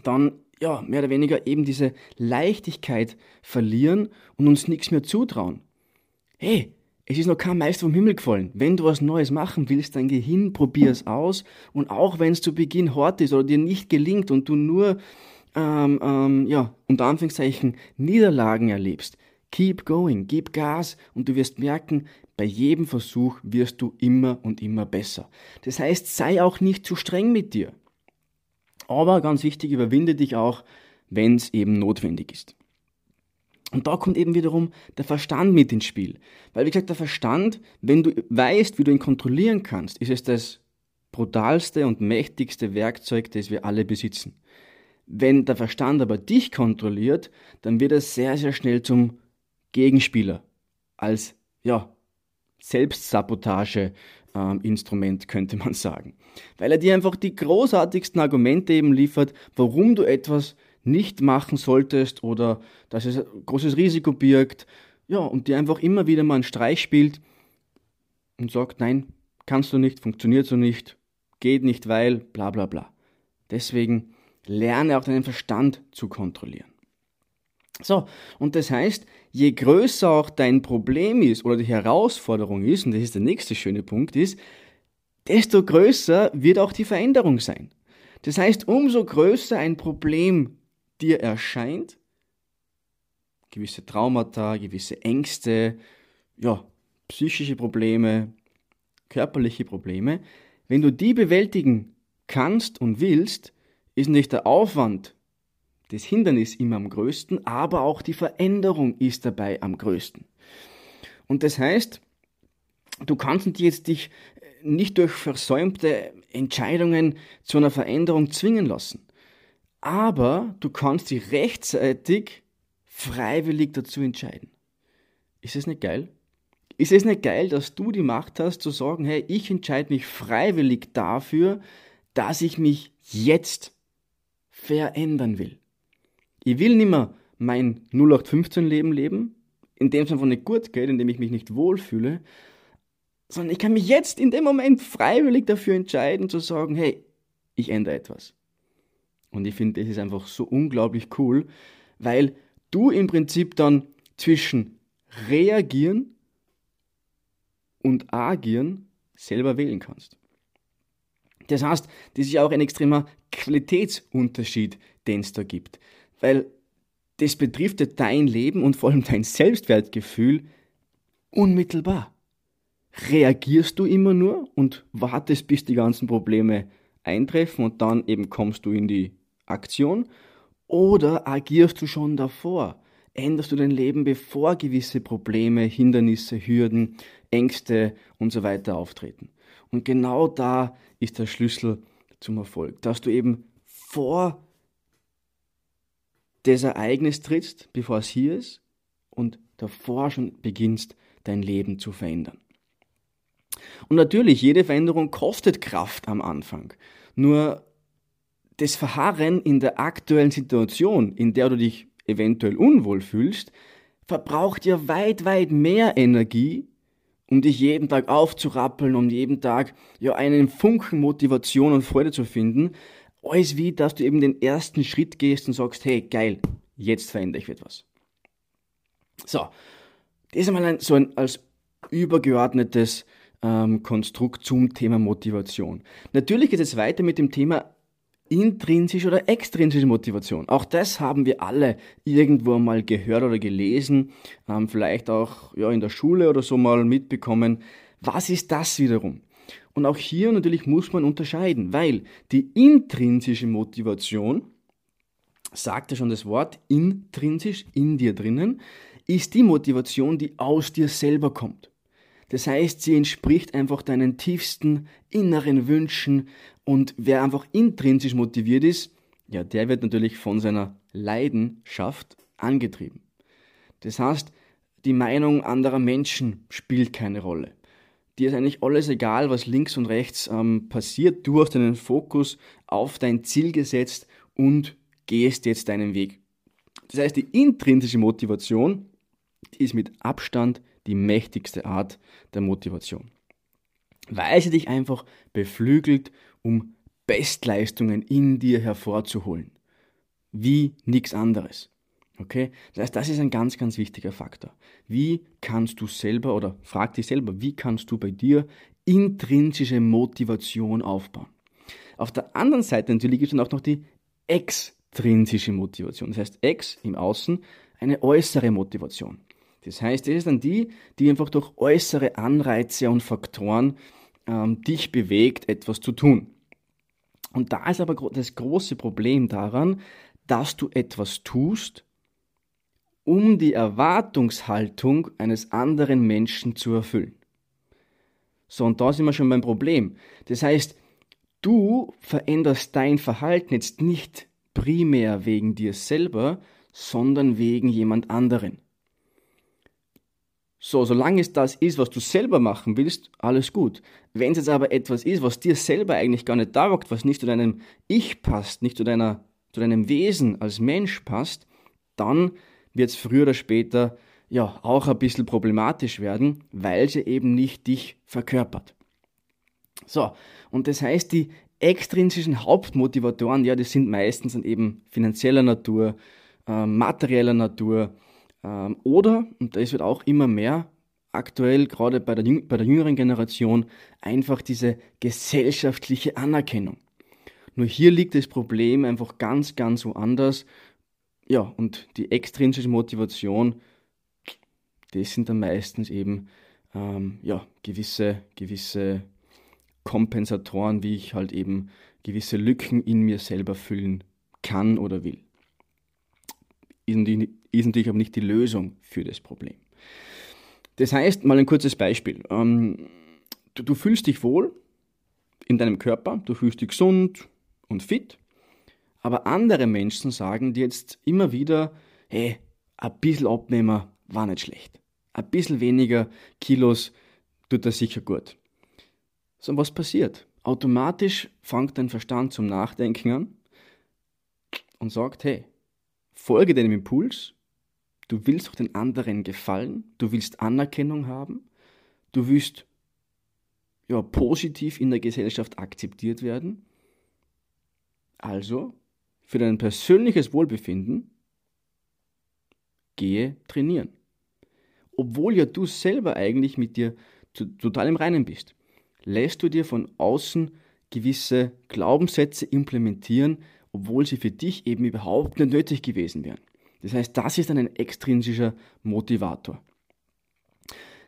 dann 0.01 0.39
ja, 0.61 0.81
mehr 0.81 0.99
oder 0.99 1.09
weniger 1.09 1.45
eben 1.45 1.65
diese 1.65 1.91
Leichtigkeit 2.15 3.17
verlieren 3.41 4.07
und 4.37 4.47
uns 4.47 4.69
nichts 4.69 4.91
mehr 4.91 5.03
zutrauen. 5.03 5.59
Hey, 6.37 6.73
es 7.05 7.17
ist 7.17 7.27
noch 7.27 7.37
kein 7.37 7.57
Meister 7.57 7.81
vom 7.81 7.93
Himmel 7.93 8.15
gefallen. 8.15 8.51
Wenn 8.53 8.77
du 8.77 8.83
was 8.85 9.01
Neues 9.01 9.31
machen 9.31 9.69
willst, 9.69 9.95
dann 9.95 10.07
geh 10.07 10.21
hin, 10.21 10.53
probier 10.53 10.91
es 10.91 11.07
aus. 11.07 11.43
Und 11.73 11.89
auch 11.89 12.19
wenn 12.19 12.31
es 12.31 12.41
zu 12.41 12.53
Beginn 12.53 12.95
hart 12.95 13.21
ist 13.21 13.33
oder 13.33 13.43
dir 13.43 13.57
nicht 13.57 13.89
gelingt 13.89 14.31
und 14.31 14.47
du 14.47 14.55
nur, 14.55 14.97
ähm, 15.55 15.99
ähm, 16.01 16.47
ja, 16.47 16.75
unter 16.87 17.05
Anführungszeichen 17.05 17.75
Niederlagen 17.97 18.69
erlebst, 18.69 19.17
keep 19.51 19.85
going, 19.85 20.27
gib 20.27 20.53
Gas 20.53 20.97
und 21.13 21.27
du 21.27 21.35
wirst 21.35 21.59
merken, 21.59 22.05
bei 22.37 22.45
jedem 22.45 22.87
Versuch 22.87 23.39
wirst 23.43 23.81
du 23.81 23.93
immer 23.99 24.39
und 24.43 24.61
immer 24.61 24.85
besser. 24.85 25.29
Das 25.63 25.79
heißt, 25.79 26.15
sei 26.15 26.41
auch 26.41 26.59
nicht 26.59 26.85
zu 26.85 26.95
streng 26.95 27.31
mit 27.31 27.53
dir. 27.53 27.73
Aber 28.87 29.21
ganz 29.21 29.43
wichtig, 29.43 29.71
überwinde 29.71 30.15
dich 30.15 30.35
auch, 30.35 30.63
wenn 31.09 31.35
es 31.35 31.53
eben 31.53 31.77
notwendig 31.77 32.31
ist. 32.31 32.55
Und 33.71 33.87
da 33.87 33.97
kommt 33.97 34.17
eben 34.17 34.35
wiederum 34.35 34.71
der 34.97 35.05
Verstand 35.05 35.53
mit 35.53 35.71
ins 35.71 35.85
Spiel. 35.85 36.19
Weil, 36.53 36.65
wie 36.65 36.71
gesagt, 36.71 36.89
der 36.89 36.95
Verstand, 36.95 37.61
wenn 37.81 38.03
du 38.03 38.11
weißt, 38.29 38.77
wie 38.77 38.83
du 38.83 38.91
ihn 38.91 38.99
kontrollieren 38.99 39.63
kannst, 39.63 39.97
ist 39.99 40.11
es 40.11 40.23
das 40.23 40.59
brutalste 41.11 41.87
und 41.87 42.01
mächtigste 42.01 42.73
Werkzeug, 42.73 43.31
das 43.31 43.49
wir 43.49 43.63
alle 43.65 43.85
besitzen. 43.85 44.35
Wenn 45.05 45.45
der 45.45 45.55
Verstand 45.55 46.01
aber 46.01 46.17
dich 46.17 46.51
kontrolliert, 46.51 47.31
dann 47.61 47.79
wird 47.79 47.93
er 47.93 48.01
sehr, 48.01 48.37
sehr 48.37 48.53
schnell 48.53 48.81
zum 48.81 49.19
Gegenspieler. 49.71 50.43
Als, 50.97 51.35
ja, 51.63 51.89
Selbstsabotage-Instrument, 52.61 55.23
ähm, 55.23 55.27
könnte 55.27 55.57
man 55.57 55.73
sagen. 55.73 56.13
Weil 56.57 56.71
er 56.71 56.77
dir 56.77 56.93
einfach 56.93 57.15
die 57.15 57.35
großartigsten 57.35 58.21
Argumente 58.21 58.73
eben 58.73 58.93
liefert, 58.93 59.33
warum 59.55 59.95
du 59.95 60.03
etwas 60.03 60.55
nicht 60.83 61.21
machen 61.21 61.57
solltest 61.57 62.23
oder 62.23 62.61
dass 62.89 63.05
es 63.05 63.17
ein 63.17 63.45
großes 63.45 63.77
Risiko 63.77 64.11
birgt. 64.13 64.65
Ja, 65.07 65.19
und 65.19 65.47
dir 65.47 65.57
einfach 65.57 65.79
immer 65.79 66.07
wieder 66.07 66.23
mal 66.23 66.35
einen 66.35 66.43
Streich 66.43 66.81
spielt 66.81 67.21
und 68.39 68.51
sagt, 68.51 68.79
nein, 68.79 69.07
kannst 69.45 69.73
du 69.73 69.77
nicht, 69.77 69.99
funktioniert 69.99 70.45
so 70.45 70.55
nicht, 70.55 70.97
geht 71.39 71.63
nicht, 71.63 71.87
weil, 71.87 72.17
bla 72.17 72.49
bla 72.49 72.65
bla. 72.65 72.91
Deswegen 73.49 74.13
lerne 74.45 74.97
auch 74.97 75.03
deinen 75.03 75.23
Verstand 75.23 75.81
zu 75.91 76.07
kontrollieren. 76.07 76.71
So, 77.81 78.07
und 78.39 78.55
das 78.55 78.69
heißt, 78.69 79.05
je 79.31 79.51
größer 79.51 80.09
auch 80.09 80.29
dein 80.29 80.61
Problem 80.61 81.21
ist 81.21 81.45
oder 81.45 81.57
die 81.57 81.65
Herausforderung 81.65 82.63
ist, 82.63 82.85
und 82.85 82.91
das 82.93 83.01
ist 83.01 83.15
der 83.15 83.21
nächste 83.21 83.55
schöne 83.55 83.83
Punkt, 83.83 84.15
ist, 84.15 84.37
desto 85.27 85.63
größer 85.63 86.31
wird 86.33 86.59
auch 86.59 86.73
die 86.73 86.85
Veränderung 86.85 87.39
sein. 87.39 87.69
Das 88.23 88.37
heißt, 88.37 88.67
umso 88.67 89.03
größer 89.03 89.57
ein 89.57 89.77
Problem 89.77 90.57
dir 91.01 91.19
erscheint, 91.19 91.97
gewisse 93.49 93.85
Traumata, 93.85 94.57
gewisse 94.57 95.01
Ängste, 95.01 95.77
ja, 96.37 96.65
psychische 97.07 97.55
Probleme, 97.55 98.33
körperliche 99.09 99.65
Probleme, 99.65 100.21
wenn 100.67 100.81
du 100.81 100.91
die 100.91 101.13
bewältigen 101.13 101.95
kannst 102.27 102.79
und 102.79 103.01
willst, 103.01 103.53
ist 103.95 104.09
nicht 104.09 104.31
der 104.31 104.47
Aufwand 104.47 105.15
das 105.89 106.03
Hindernis 106.03 106.55
immer 106.55 106.77
am 106.77 106.89
größten, 106.89 107.45
aber 107.45 107.81
auch 107.81 108.01
die 108.01 108.13
Veränderung 108.13 108.97
ist 108.99 109.25
dabei 109.25 109.61
am 109.61 109.77
größten. 109.77 110.23
Und 111.27 111.43
das 111.43 111.59
heißt, 111.59 111.99
du 113.05 113.15
kannst 113.15 113.59
jetzt 113.59 113.87
dich 113.87 114.09
nicht 114.63 114.97
durch 114.97 115.11
versäumte 115.11 116.13
Entscheidungen 116.31 117.17
zu 117.43 117.57
einer 117.57 117.71
Veränderung 117.71 118.31
zwingen 118.31 118.65
lassen. 118.65 119.05
Aber 119.81 120.55
du 120.59 120.69
kannst 120.69 121.09
dich 121.09 121.31
rechtzeitig 121.31 122.43
freiwillig 122.85 123.73
dazu 123.73 124.01
entscheiden. 124.01 124.51
Ist 125.41 125.55
es 125.55 125.65
nicht 125.65 125.81
geil? 125.81 126.09
Ist 126.77 126.91
es 126.91 127.03
nicht 127.03 127.23
geil, 127.23 127.49
dass 127.49 127.75
du 127.75 127.91
die 127.91 128.03
Macht 128.03 128.39
hast 128.39 128.61
zu 128.61 128.69
sagen, 128.69 129.05
hey, 129.05 129.25
ich 129.27 129.49
entscheide 129.49 129.91
mich 129.91 130.05
freiwillig 130.05 130.93
dafür, 130.93 131.59
dass 132.13 132.41
ich 132.41 132.57
mich 132.57 132.91
jetzt 133.01 133.75
verändern 134.49 135.39
will. 135.39 135.57
Ich 136.43 136.59
will 136.59 136.75
nicht 136.75 136.89
mehr 136.89 137.13
mein 137.37 137.81
0815-Leben 137.91 138.91
leben, 138.91 139.35
in 139.75 139.89
dem 139.89 140.05
es 140.05 140.11
einfach 140.11 140.25
nicht 140.25 140.45
gut 140.45 140.73
geht, 140.73 140.89
in 140.89 140.99
dem 140.99 141.09
ich 141.09 141.17
mich 141.17 141.31
nicht 141.31 141.55
wohlfühle, 141.55 142.21
sondern 143.29 143.51
ich 143.51 143.59
kann 143.59 143.73
mich 143.73 143.87
jetzt 143.87 144.19
in 144.19 144.29
dem 144.29 144.43
Moment 144.43 144.81
freiwillig 144.81 145.47
dafür 145.47 145.73
entscheiden, 145.75 146.29
zu 146.29 146.39
sagen, 146.39 146.75
hey, 146.75 147.03
ich 147.55 147.69
ändere 147.69 147.95
etwas. 147.95 148.33
Und 149.31 149.45
ich 149.45 149.55
finde, 149.55 149.81
das 149.81 149.89
ist 149.89 149.97
einfach 149.97 150.27
so 150.27 150.43
unglaublich 150.43 151.07
cool, 151.17 151.47
weil 151.99 152.35
du 152.69 152.89
im 152.89 153.07
Prinzip 153.07 153.55
dann 153.55 153.87
zwischen 154.17 154.79
reagieren 155.29 156.15
und 157.81 158.13
agieren 158.13 158.87
selber 159.15 159.57
wählen 159.57 159.79
kannst. 159.79 160.17
Das 161.47 161.63
heißt, 161.63 161.87
das 162.13 162.25
ist 162.25 162.33
ja 162.33 162.45
auch 162.45 162.51
ein 162.51 162.61
extremer 162.61 163.07
Qualitätsunterschied, 163.31 164.77
den 165.07 165.21
es 165.21 165.31
da 165.31 165.43
gibt 165.43 165.79
weil 166.21 166.45
das 167.17 167.35
betrifft 167.35 167.81
ja 167.81 167.85
dein 167.85 168.27
Leben 168.27 168.63
und 168.63 168.75
vor 168.75 168.91
allem 168.91 169.03
dein 169.03 169.23
Selbstwertgefühl 169.23 170.43
unmittelbar. 171.31 172.15
Reagierst 173.09 173.77
du 173.79 173.85
immer 173.85 174.13
nur 174.13 174.49
und 174.55 174.85
wartest, 174.91 175.47
bis 175.47 175.65
die 175.65 175.75
ganzen 175.75 176.07
Probleme 176.07 176.67
eintreffen 177.03 177.65
und 177.65 177.81
dann 177.81 178.05
eben 178.07 178.29
kommst 178.29 178.65
du 178.65 178.71
in 178.71 178.87
die 178.87 179.11
Aktion? 179.51 180.07
Oder 180.67 181.27
agierst 181.27 181.81
du 181.81 181.87
schon 181.87 182.17
davor? 182.17 182.81
Änderst 183.13 183.51
du 183.51 183.55
dein 183.57 183.71
Leben, 183.71 184.03
bevor 184.03 184.55
gewisse 184.55 185.01
Probleme, 185.01 185.63
Hindernisse, 185.63 186.37
Hürden, 186.37 186.97
Ängste 187.29 187.95
und 188.17 188.31
so 188.31 188.41
weiter 188.41 188.77
auftreten? 188.77 189.29
Und 189.69 189.85
genau 189.85 190.27
da 190.27 190.77
ist 190.99 191.19
der 191.19 191.25
Schlüssel 191.25 191.81
zum 192.19 192.37
Erfolg, 192.37 192.81
dass 192.81 193.01
du 193.01 193.09
eben 193.09 193.45
vor 193.65 194.43
das 196.43 196.63
Ereignis 196.63 197.21
trittst, 197.21 197.71
bevor 197.73 197.97
es 197.97 198.07
hier 198.07 198.35
ist 198.35 198.61
und 199.09 199.39
davor 199.57 200.09
schon 200.09 200.41
beginnst, 200.41 200.95
dein 201.23 201.41
Leben 201.41 201.79
zu 201.79 201.91
verändern. 201.91 202.39
Und 203.89 203.97
natürlich, 203.97 204.41
jede 204.41 204.63
Veränderung 204.63 205.11
kostet 205.11 205.61
Kraft 205.61 206.07
am 206.07 206.21
Anfang. 206.21 206.73
Nur 207.15 207.65
das 208.57 208.75
Verharren 208.75 209.41
in 209.41 209.59
der 209.59 209.79
aktuellen 209.79 210.31
Situation, 210.31 211.15
in 211.15 211.33
der 211.33 211.49
du 211.49 211.57
dich 211.57 211.87
eventuell 212.07 212.55
unwohl 212.55 213.01
fühlst, 213.01 213.51
verbraucht 214.07 214.65
ja 214.65 214.87
weit, 214.87 215.25
weit 215.25 215.51
mehr 215.51 215.97
Energie, 215.97 216.67
um 217.29 217.41
dich 217.41 217.59
jeden 217.59 217.87
Tag 217.87 218.09
aufzurappeln, 218.09 218.95
um 218.95 219.09
jeden 219.09 219.39
Tag 219.39 219.73
ja 219.99 220.15
einen 220.15 220.49
Funken 220.49 220.99
Motivation 220.99 221.71
und 221.71 221.83
Freude 221.83 222.11
zu 222.11 222.25
finden, 222.25 222.71
alles 223.23 223.55
wie, 223.55 223.71
dass 223.71 223.95
du 223.95 224.03
eben 224.03 224.19
den 224.19 224.41
ersten 224.41 224.83
Schritt 224.83 225.19
gehst 225.19 225.47
und 225.47 225.53
sagst, 225.53 225.85
hey, 225.85 226.01
geil, 226.01 226.39
jetzt 226.75 227.11
verändere 227.11 227.41
ich 227.41 227.49
etwas. 227.49 227.85
So, 229.25 229.47
das 230.31 230.41
ist 230.41 230.47
einmal 230.47 230.79
so 230.81 230.95
ein, 230.95 231.15
als 231.15 231.39
übergeordnetes 231.89 233.05
ähm, 233.41 233.83
Konstrukt 233.83 234.43
zum 234.43 234.73
Thema 234.73 234.99
Motivation. 234.99 235.83
Natürlich 236.13 236.49
geht 236.49 236.59
es 236.59 236.75
weiter 236.75 237.03
mit 237.03 237.17
dem 237.17 237.31
Thema 237.31 237.73
intrinsische 238.31 239.07
oder 239.09 239.27
extrinsische 239.27 239.85
Motivation. 239.85 240.47
Auch 240.47 240.63
das 240.63 241.01
haben 241.01 241.25
wir 241.25 241.43
alle 241.43 241.75
irgendwo 242.05 242.57
mal 242.59 242.81
gehört 242.81 243.23
oder 243.23 243.39
gelesen, 243.39 244.11
ähm, 244.47 244.69
vielleicht 244.69 245.09
auch 245.09 245.55
ja, 245.57 245.69
in 245.69 245.81
der 245.81 245.89
Schule 245.89 246.29
oder 246.29 246.41
so 246.41 246.57
mal 246.57 246.83
mitbekommen. 246.85 247.61
Was 247.99 248.29
ist 248.29 248.51
das 248.51 248.79
wiederum? 248.79 249.21
Und 249.73 249.85
auch 249.85 249.97
hier 249.97 250.31
natürlich 250.31 250.65
muss 250.65 250.93
man 250.93 251.03
unterscheiden, 251.03 251.73
weil 251.73 252.03
die 252.31 252.49
intrinsische 252.53 253.47
Motivation, 253.47 254.43
sagt 255.53 255.91
ja 255.91 255.97
schon 255.97 256.09
das 256.09 256.25
Wort, 256.25 256.59
intrinsisch 256.69 257.65
in 257.73 257.97
dir 257.97 258.13
drinnen, 258.15 258.61
ist 259.07 259.33
die 259.33 259.43
Motivation, 259.43 260.17
die 260.17 260.37
aus 260.37 260.71
dir 260.71 260.87
selber 260.87 261.33
kommt. 261.33 261.70
Das 262.31 262.47
heißt, 262.47 262.81
sie 262.81 262.95
entspricht 262.95 263.53
einfach 263.53 263.81
deinen 263.81 264.15
tiefsten 264.15 264.87
inneren 265.09 265.67
Wünschen 265.67 266.29
und 266.63 266.93
wer 266.95 267.23
einfach 267.23 267.45
intrinsisch 267.51 268.13
motiviert 268.13 268.63
ist, 268.63 268.95
ja, 269.27 269.43
der 269.43 269.67
wird 269.67 269.83
natürlich 269.83 270.17
von 270.17 270.39
seiner 270.39 270.79
Leidenschaft 270.93 272.15
angetrieben. 272.37 273.01
Das 273.81 273.99
heißt, 273.99 274.31
die 274.85 274.93
Meinung 274.93 275.43
anderer 275.43 275.79
Menschen 275.79 276.45
spielt 276.49 276.93
keine 276.93 277.19
Rolle. 277.19 277.53
Dir 278.17 278.29
ist 278.29 278.33
eigentlich 278.33 278.63
alles 278.63 278.87
egal, 278.87 279.29
was 279.29 279.45
links 279.45 279.75
und 279.75 279.87
rechts 279.87 280.29
ähm, 280.31 280.69
passiert. 280.69 281.27
Du 281.27 281.41
hast 281.41 281.53
deinen 281.53 281.75
Fokus 281.75 282.37
auf 282.65 282.97
dein 282.97 283.25
Ziel 283.25 283.51
gesetzt 283.51 284.07
und 284.37 284.77
gehst 285.05 285.45
jetzt 285.45 285.67
deinen 285.67 285.93
Weg. 285.93 286.21
Das 286.87 287.01
heißt, 287.01 287.17
die 287.17 287.27
intrinsische 287.33 287.97
Motivation 287.97 288.85
die 289.53 289.65
ist 289.65 289.73
mit 289.73 289.91
Abstand 289.99 290.61
die 290.87 290.95
mächtigste 290.95 291.65
Art 291.65 291.99
der 292.33 292.41
Motivation. 292.41 293.11
Weil 294.09 294.41
sie 294.41 294.49
dich 294.49 294.67
einfach 294.67 295.05
beflügelt, 295.33 296.11
um 296.41 296.75
Bestleistungen 297.07 298.01
in 298.01 298.39
dir 298.39 298.59
hervorzuholen. 298.59 299.51
Wie 300.31 300.75
nichts 300.85 301.13
anderes. 301.13 301.69
Okay? 302.17 302.51
Das 302.73 302.83
heißt, 302.83 302.95
das 302.95 303.09
ist 303.09 303.19
ein 303.19 303.29
ganz, 303.29 303.57
ganz 303.57 303.77
wichtiger 303.77 304.11
Faktor. 304.11 304.53
Wie 304.87 305.25
kannst 305.41 305.81
du 305.81 305.87
selber 305.87 306.35
oder 306.35 306.57
frag 306.61 306.93
dich 306.93 307.07
selber, 307.07 307.41
wie 307.41 307.55
kannst 307.55 307.91
du 307.91 307.97
bei 307.97 308.11
dir 308.11 308.47
intrinsische 308.85 309.79
Motivation 309.79 310.81
aufbauen? 310.81 311.27
Auf 311.97 312.11
der 312.11 312.35
anderen 312.35 312.63
Seite 312.63 312.93
natürlich 312.93 313.19
gibt 313.19 313.33
es 313.33 313.37
dann 313.37 313.45
auch 313.45 313.51
noch 313.51 313.61
die 313.61 313.83
extrinsische 314.27 315.51
Motivation. 315.51 316.09
Das 316.09 316.17
heißt, 316.17 316.39
ex 316.41 316.77
im 316.83 316.95
Außen, 316.95 317.43
eine 317.79 318.01
äußere 318.01 318.51
Motivation. 318.51 319.19
Das 319.63 319.81
heißt, 319.81 320.07
es 320.07 320.17
ist 320.17 320.27
dann 320.27 320.39
die, 320.39 320.69
die 320.99 321.09
einfach 321.09 321.29
durch 321.29 321.51
äußere 321.57 322.17
Anreize 322.17 322.89
und 322.89 323.01
Faktoren 323.01 323.77
ähm, 324.27 324.61
dich 324.61 324.91
bewegt, 324.91 325.47
etwas 325.49 325.79
zu 325.79 325.91
tun. 325.91 326.27
Und 327.33 327.53
da 327.53 327.69
ist 327.69 327.79
aber 327.79 327.95
das 328.11 328.35
große 328.35 328.75
Problem 328.75 329.27
daran, 329.27 329.81
dass 330.27 330.57
du 330.57 330.69
etwas 330.73 331.23
tust, 331.23 331.85
um 333.03 333.39
die 333.39 333.53
Erwartungshaltung 333.53 335.11
eines 335.17 335.51
anderen 335.51 336.05
Menschen 336.05 336.55
zu 336.55 336.73
erfüllen. 336.73 337.15
So, 338.47 338.65
und 338.65 338.81
da 338.81 338.91
sind 338.91 339.05
wir 339.05 339.13
schon 339.13 339.29
beim 339.29 339.41
Problem. 339.41 339.95
Das 340.25 340.43
heißt, 340.43 340.75
du 341.41 341.93
veränderst 341.99 342.75
dein 342.75 342.97
Verhalten 342.97 343.53
jetzt 343.53 343.81
nicht 343.81 344.27
primär 344.53 345.25
wegen 345.25 345.55
dir 345.55 345.73
selber, 345.73 346.41
sondern 346.73 347.37
wegen 347.37 347.69
jemand 347.69 348.09
anderen. 348.09 348.60
So, 350.63 350.85
solange 350.85 351.21
es 351.21 351.33
das 351.33 351.55
ist, 351.55 351.79
was 351.79 351.89
du 351.89 351.99
selber 351.99 352.39
machen 352.39 352.77
willst, 352.77 353.09
alles 353.17 353.51
gut. 353.51 353.81
Wenn 354.13 354.33
es 354.33 354.37
jetzt 354.37 354.49
aber 354.49 354.71
etwas 354.71 355.03
ist, 355.03 355.23
was 355.23 355.39
dir 355.39 355.55
selber 355.55 355.95
eigentlich 355.95 356.23
gar 356.23 356.35
nicht 356.35 356.53
taugt, 356.53 356.91
was 356.91 357.03
nicht 357.03 357.19
zu 357.19 357.25
deinem 357.25 357.61
Ich 357.87 358.21
passt, 358.21 358.61
nicht 358.61 358.77
zu, 358.77 358.83
deiner, 358.83 359.25
zu 359.53 359.59
deinem 359.59 359.89
Wesen 359.89 360.39
als 360.39 360.59
Mensch 360.59 360.99
passt, 360.99 361.47
dann 361.95 362.33
wird 362.73 362.91
es 362.91 362.95
früher 362.95 363.23
oder 363.23 363.33
später 363.33 363.97
ja 364.29 364.59
auch 364.61 364.87
ein 364.87 364.99
bisschen 364.99 365.25
problematisch 365.25 365.99
werden, 365.99 366.43
weil 366.51 366.87
sie 366.89 367.01
eben 367.01 367.33
nicht 367.33 367.65
dich 367.65 367.97
verkörpert. 368.05 368.75
So, 369.87 370.11
und 370.51 370.67
das 370.67 370.83
heißt, 370.83 371.11
die 371.11 371.29
extrinsischen 371.59 372.45
Hauptmotivatoren, 372.45 373.45
ja, 373.45 373.55
das 373.55 373.71
sind 373.71 373.89
meistens 373.89 374.33
dann 374.33 374.43
eben 374.43 374.83
finanzieller 374.91 375.41
Natur, 375.41 375.95
äh, 376.47 376.67
materieller 376.67 377.33
Natur, 377.33 377.95
ähm, 378.43 378.77
oder, 378.83 379.25
und 379.39 379.55
das 379.55 379.71
wird 379.71 379.81
auch 379.81 380.03
immer 380.03 380.27
mehr 380.27 380.69
aktuell, 381.11 381.67
gerade 381.67 381.99
bei 381.99 382.15
der, 382.15 382.23
bei 382.41 382.57
der 382.57 382.65
jüngeren 382.65 382.95
Generation, 382.95 383.65
einfach 384.01 384.41
diese 384.41 384.77
gesellschaftliche 384.99 386.17
Anerkennung. 386.17 386.77
Nur 387.55 387.67
hier 387.67 387.91
liegt 387.91 388.15
das 388.15 388.27
Problem 388.27 388.85
einfach 388.85 389.17
ganz, 389.17 389.55
ganz 389.55 389.85
woanders. 389.85 390.45
Ja, 391.27 391.41
und 391.41 391.87
die 391.97 392.11
extrinsische 392.11 392.69
Motivation, 392.69 393.55
das 394.91 395.13
sind 395.13 395.29
dann 395.29 395.39
meistens 395.39 395.89
eben 395.89 396.27
ähm, 396.73 397.19
ja, 397.23 397.45
gewisse, 397.63 398.23
gewisse 398.35 399.03
Kompensatoren, 399.83 400.83
wie 400.83 400.95
ich 400.95 401.13
halt 401.13 401.33
eben 401.33 401.69
gewisse 402.03 402.37
Lücken 402.37 402.83
in 402.83 403.01
mir 403.01 403.19
selber 403.19 403.55
füllen 403.55 404.03
kann 404.41 404.77
oder 404.77 405.03
will 405.03 405.19
ist 407.51 407.65
natürlich 407.65 407.89
aber 407.89 407.97
nicht 407.97 408.15
die 408.15 408.21
Lösung 408.21 408.77
für 408.81 409.03
das 409.03 409.19
Problem. 409.19 409.55
Das 410.77 410.93
heißt, 410.93 411.23
mal 411.23 411.37
ein 411.37 411.45
kurzes 411.45 411.75
Beispiel. 411.75 412.23
Ähm, 412.29 412.87
du, 413.53 413.63
du 413.63 413.75
fühlst 413.75 414.07
dich 414.07 414.23
wohl 414.23 414.53
in 415.45 415.57
deinem 415.57 415.79
Körper, 415.79 416.21
du 416.25 416.33
fühlst 416.33 416.61
dich 416.61 416.69
gesund 416.69 417.27
und 417.67 417.83
fit, 417.83 418.17
aber 419.01 419.27
andere 419.27 419.67
Menschen 419.67 420.11
sagen 420.11 420.53
dir 420.53 420.63
jetzt 420.63 420.99
immer 421.05 421.31
wieder, 421.31 421.73
hey, 422.07 422.37
ein 422.77 422.99
bisschen 422.99 423.27
abnehmen 423.27 423.83
war 424.07 424.25
nicht 424.25 424.41
schlecht. 424.41 424.79
Ein 425.13 425.29
bisschen 425.29 425.59
weniger 425.59 426.09
Kilos 426.39 426.91
tut 427.49 427.65
das 427.65 427.77
sicher 427.77 428.01
gut. 428.01 428.37
So, 429.39 429.57
was 429.57 429.71
passiert? 429.71 430.27
Automatisch 430.43 431.29
fängt 431.41 431.77
dein 431.77 431.89
Verstand 431.89 432.33
zum 432.33 432.47
Nachdenken 432.47 433.11
an 433.11 433.37
und 434.79 434.91
sagt, 434.91 435.23
hey, 435.23 435.45
Folge 436.13 436.53
deinem 436.53 436.71
Impuls. 436.71 437.33
Du 438.07 438.25
willst 438.27 438.47
doch 438.47 438.55
den 438.55 438.75
anderen 438.75 439.23
gefallen. 439.23 439.93
Du 439.97 440.11
willst 440.11 440.39
Anerkennung 440.41 441.07
haben. 441.07 441.49
Du 442.11 442.27
willst 442.27 442.65
ja, 443.87 444.01
positiv 444.01 444.79
in 444.79 444.89
der 444.89 444.99
Gesellschaft 444.99 445.59
akzeptiert 445.59 446.23
werden. 446.23 446.65
Also, 448.17 448.73
für 449.25 449.39
dein 449.39 449.57
persönliches 449.57 450.33
Wohlbefinden, 450.33 451.11
gehe 452.95 453.35
trainieren. 453.47 453.89
Obwohl 454.95 455.35
ja 455.35 455.45
du 455.45 455.65
selber 455.65 456.15
eigentlich 456.15 456.57
mit 456.57 456.77
dir 456.77 456.95
total 457.33 457.87
im 457.87 457.95
Reinen 457.95 458.25
bist, 458.25 458.55
lässt 459.03 459.41
du 459.41 459.49
dir 459.49 459.65
von 459.65 459.89
außen 459.97 460.51
gewisse 460.89 461.53
Glaubenssätze 461.67 462.45
implementieren, 462.45 463.39
obwohl 463.71 464.05
sie 464.05 464.17
für 464.17 464.31
dich 464.31 464.67
eben 464.67 464.85
überhaupt 464.85 465.39
nicht 465.39 465.51
nötig 465.51 465.81
gewesen 465.81 466.23
wären. 466.23 466.39
Das 466.81 466.93
heißt, 466.93 467.15
das 467.15 467.37
ist 467.37 467.51
ein 467.51 467.75
extrinsischer 467.75 468.53
Motivator. 468.83 469.61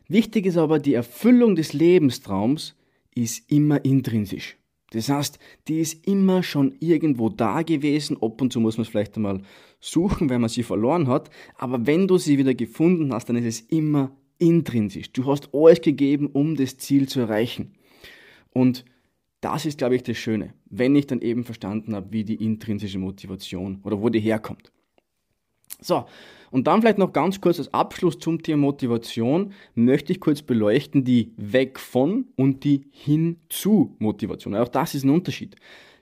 Wichtig 0.08 0.46
ist 0.46 0.58
aber, 0.58 0.80
die 0.80 0.94
Erfüllung 0.94 1.56
des 1.56 1.74
Lebenstraums 1.74 2.76
ist 3.16 3.50
immer 3.52 3.84
intrinsisch. 3.84 4.58
Das 4.92 5.10
heißt, 5.10 5.40
die 5.68 5.80
ist 5.80 6.06
immer 6.06 6.44
schon 6.44 6.76
irgendwo 6.80 7.30
da 7.30 7.64
gewesen. 7.64 8.18
Ab 8.22 8.42
und 8.42 8.54
zu 8.54 8.60
muss 8.60 8.78
man 8.78 8.84
es 8.84 8.90
vielleicht 8.90 9.16
einmal 9.16 9.42
suchen, 9.80 10.30
wenn 10.30 10.42
man 10.42 10.52
sie 10.52 10.62
verloren 10.62 11.08
hat. 11.08 11.32
Aber 11.58 11.88
wenn 11.88 12.08
du 12.08 12.18
sie 12.20 12.38
wieder 12.38 12.54
gefunden 12.54 13.12
hast, 13.12 13.28
dann 13.28 13.36
ist 13.36 13.46
es 13.46 13.62
immer 13.62 14.16
intrinsisch. 14.38 15.12
Du 15.12 15.26
hast 15.26 15.50
alles 15.54 15.82
gegeben, 15.82 16.28
um 16.28 16.56
das 16.56 16.78
Ziel 16.78 17.08
zu 17.08 17.22
erreichen. 17.22 17.74
Und 18.52 18.86
das 19.44 19.66
ist, 19.66 19.78
glaube 19.78 19.96
ich, 19.96 20.04
das 20.04 20.18
Schöne, 20.18 20.54
wenn 20.70 20.96
ich 20.96 21.08
dann 21.08 21.22
eben 21.22 21.44
verstanden 21.44 21.96
habe, 21.96 22.12
wie 22.12 22.24
die 22.24 22.44
intrinsische 22.44 23.00
Motivation 23.00 23.80
oder 23.84 24.02
wo 24.02 24.10
die 24.10 24.20
herkommt. 24.20 24.72
So, 25.82 26.06
und 26.52 26.68
dann 26.68 26.82
vielleicht 26.82 26.98
noch 26.98 27.12
ganz 27.12 27.42
kurz 27.42 27.58
als 27.58 27.74
Abschluss 27.74 28.20
zum 28.20 28.42
Thema 28.42 28.62
Motivation 28.62 29.54
möchte 29.76 30.14
ich 30.14 30.20
kurz 30.20 30.42
beleuchten 30.42 31.04
die 31.04 31.34
Weg 31.36 31.80
von 31.80 32.28
und 32.36 32.64
die 32.64 32.86
hin 32.92 33.38
zu 33.50 33.96
Motivation. 34.00 34.56
Auch 34.56 34.68
das 34.70 34.96
ist 34.96 35.04
ein 35.04 35.10
Unterschied. 35.10 35.56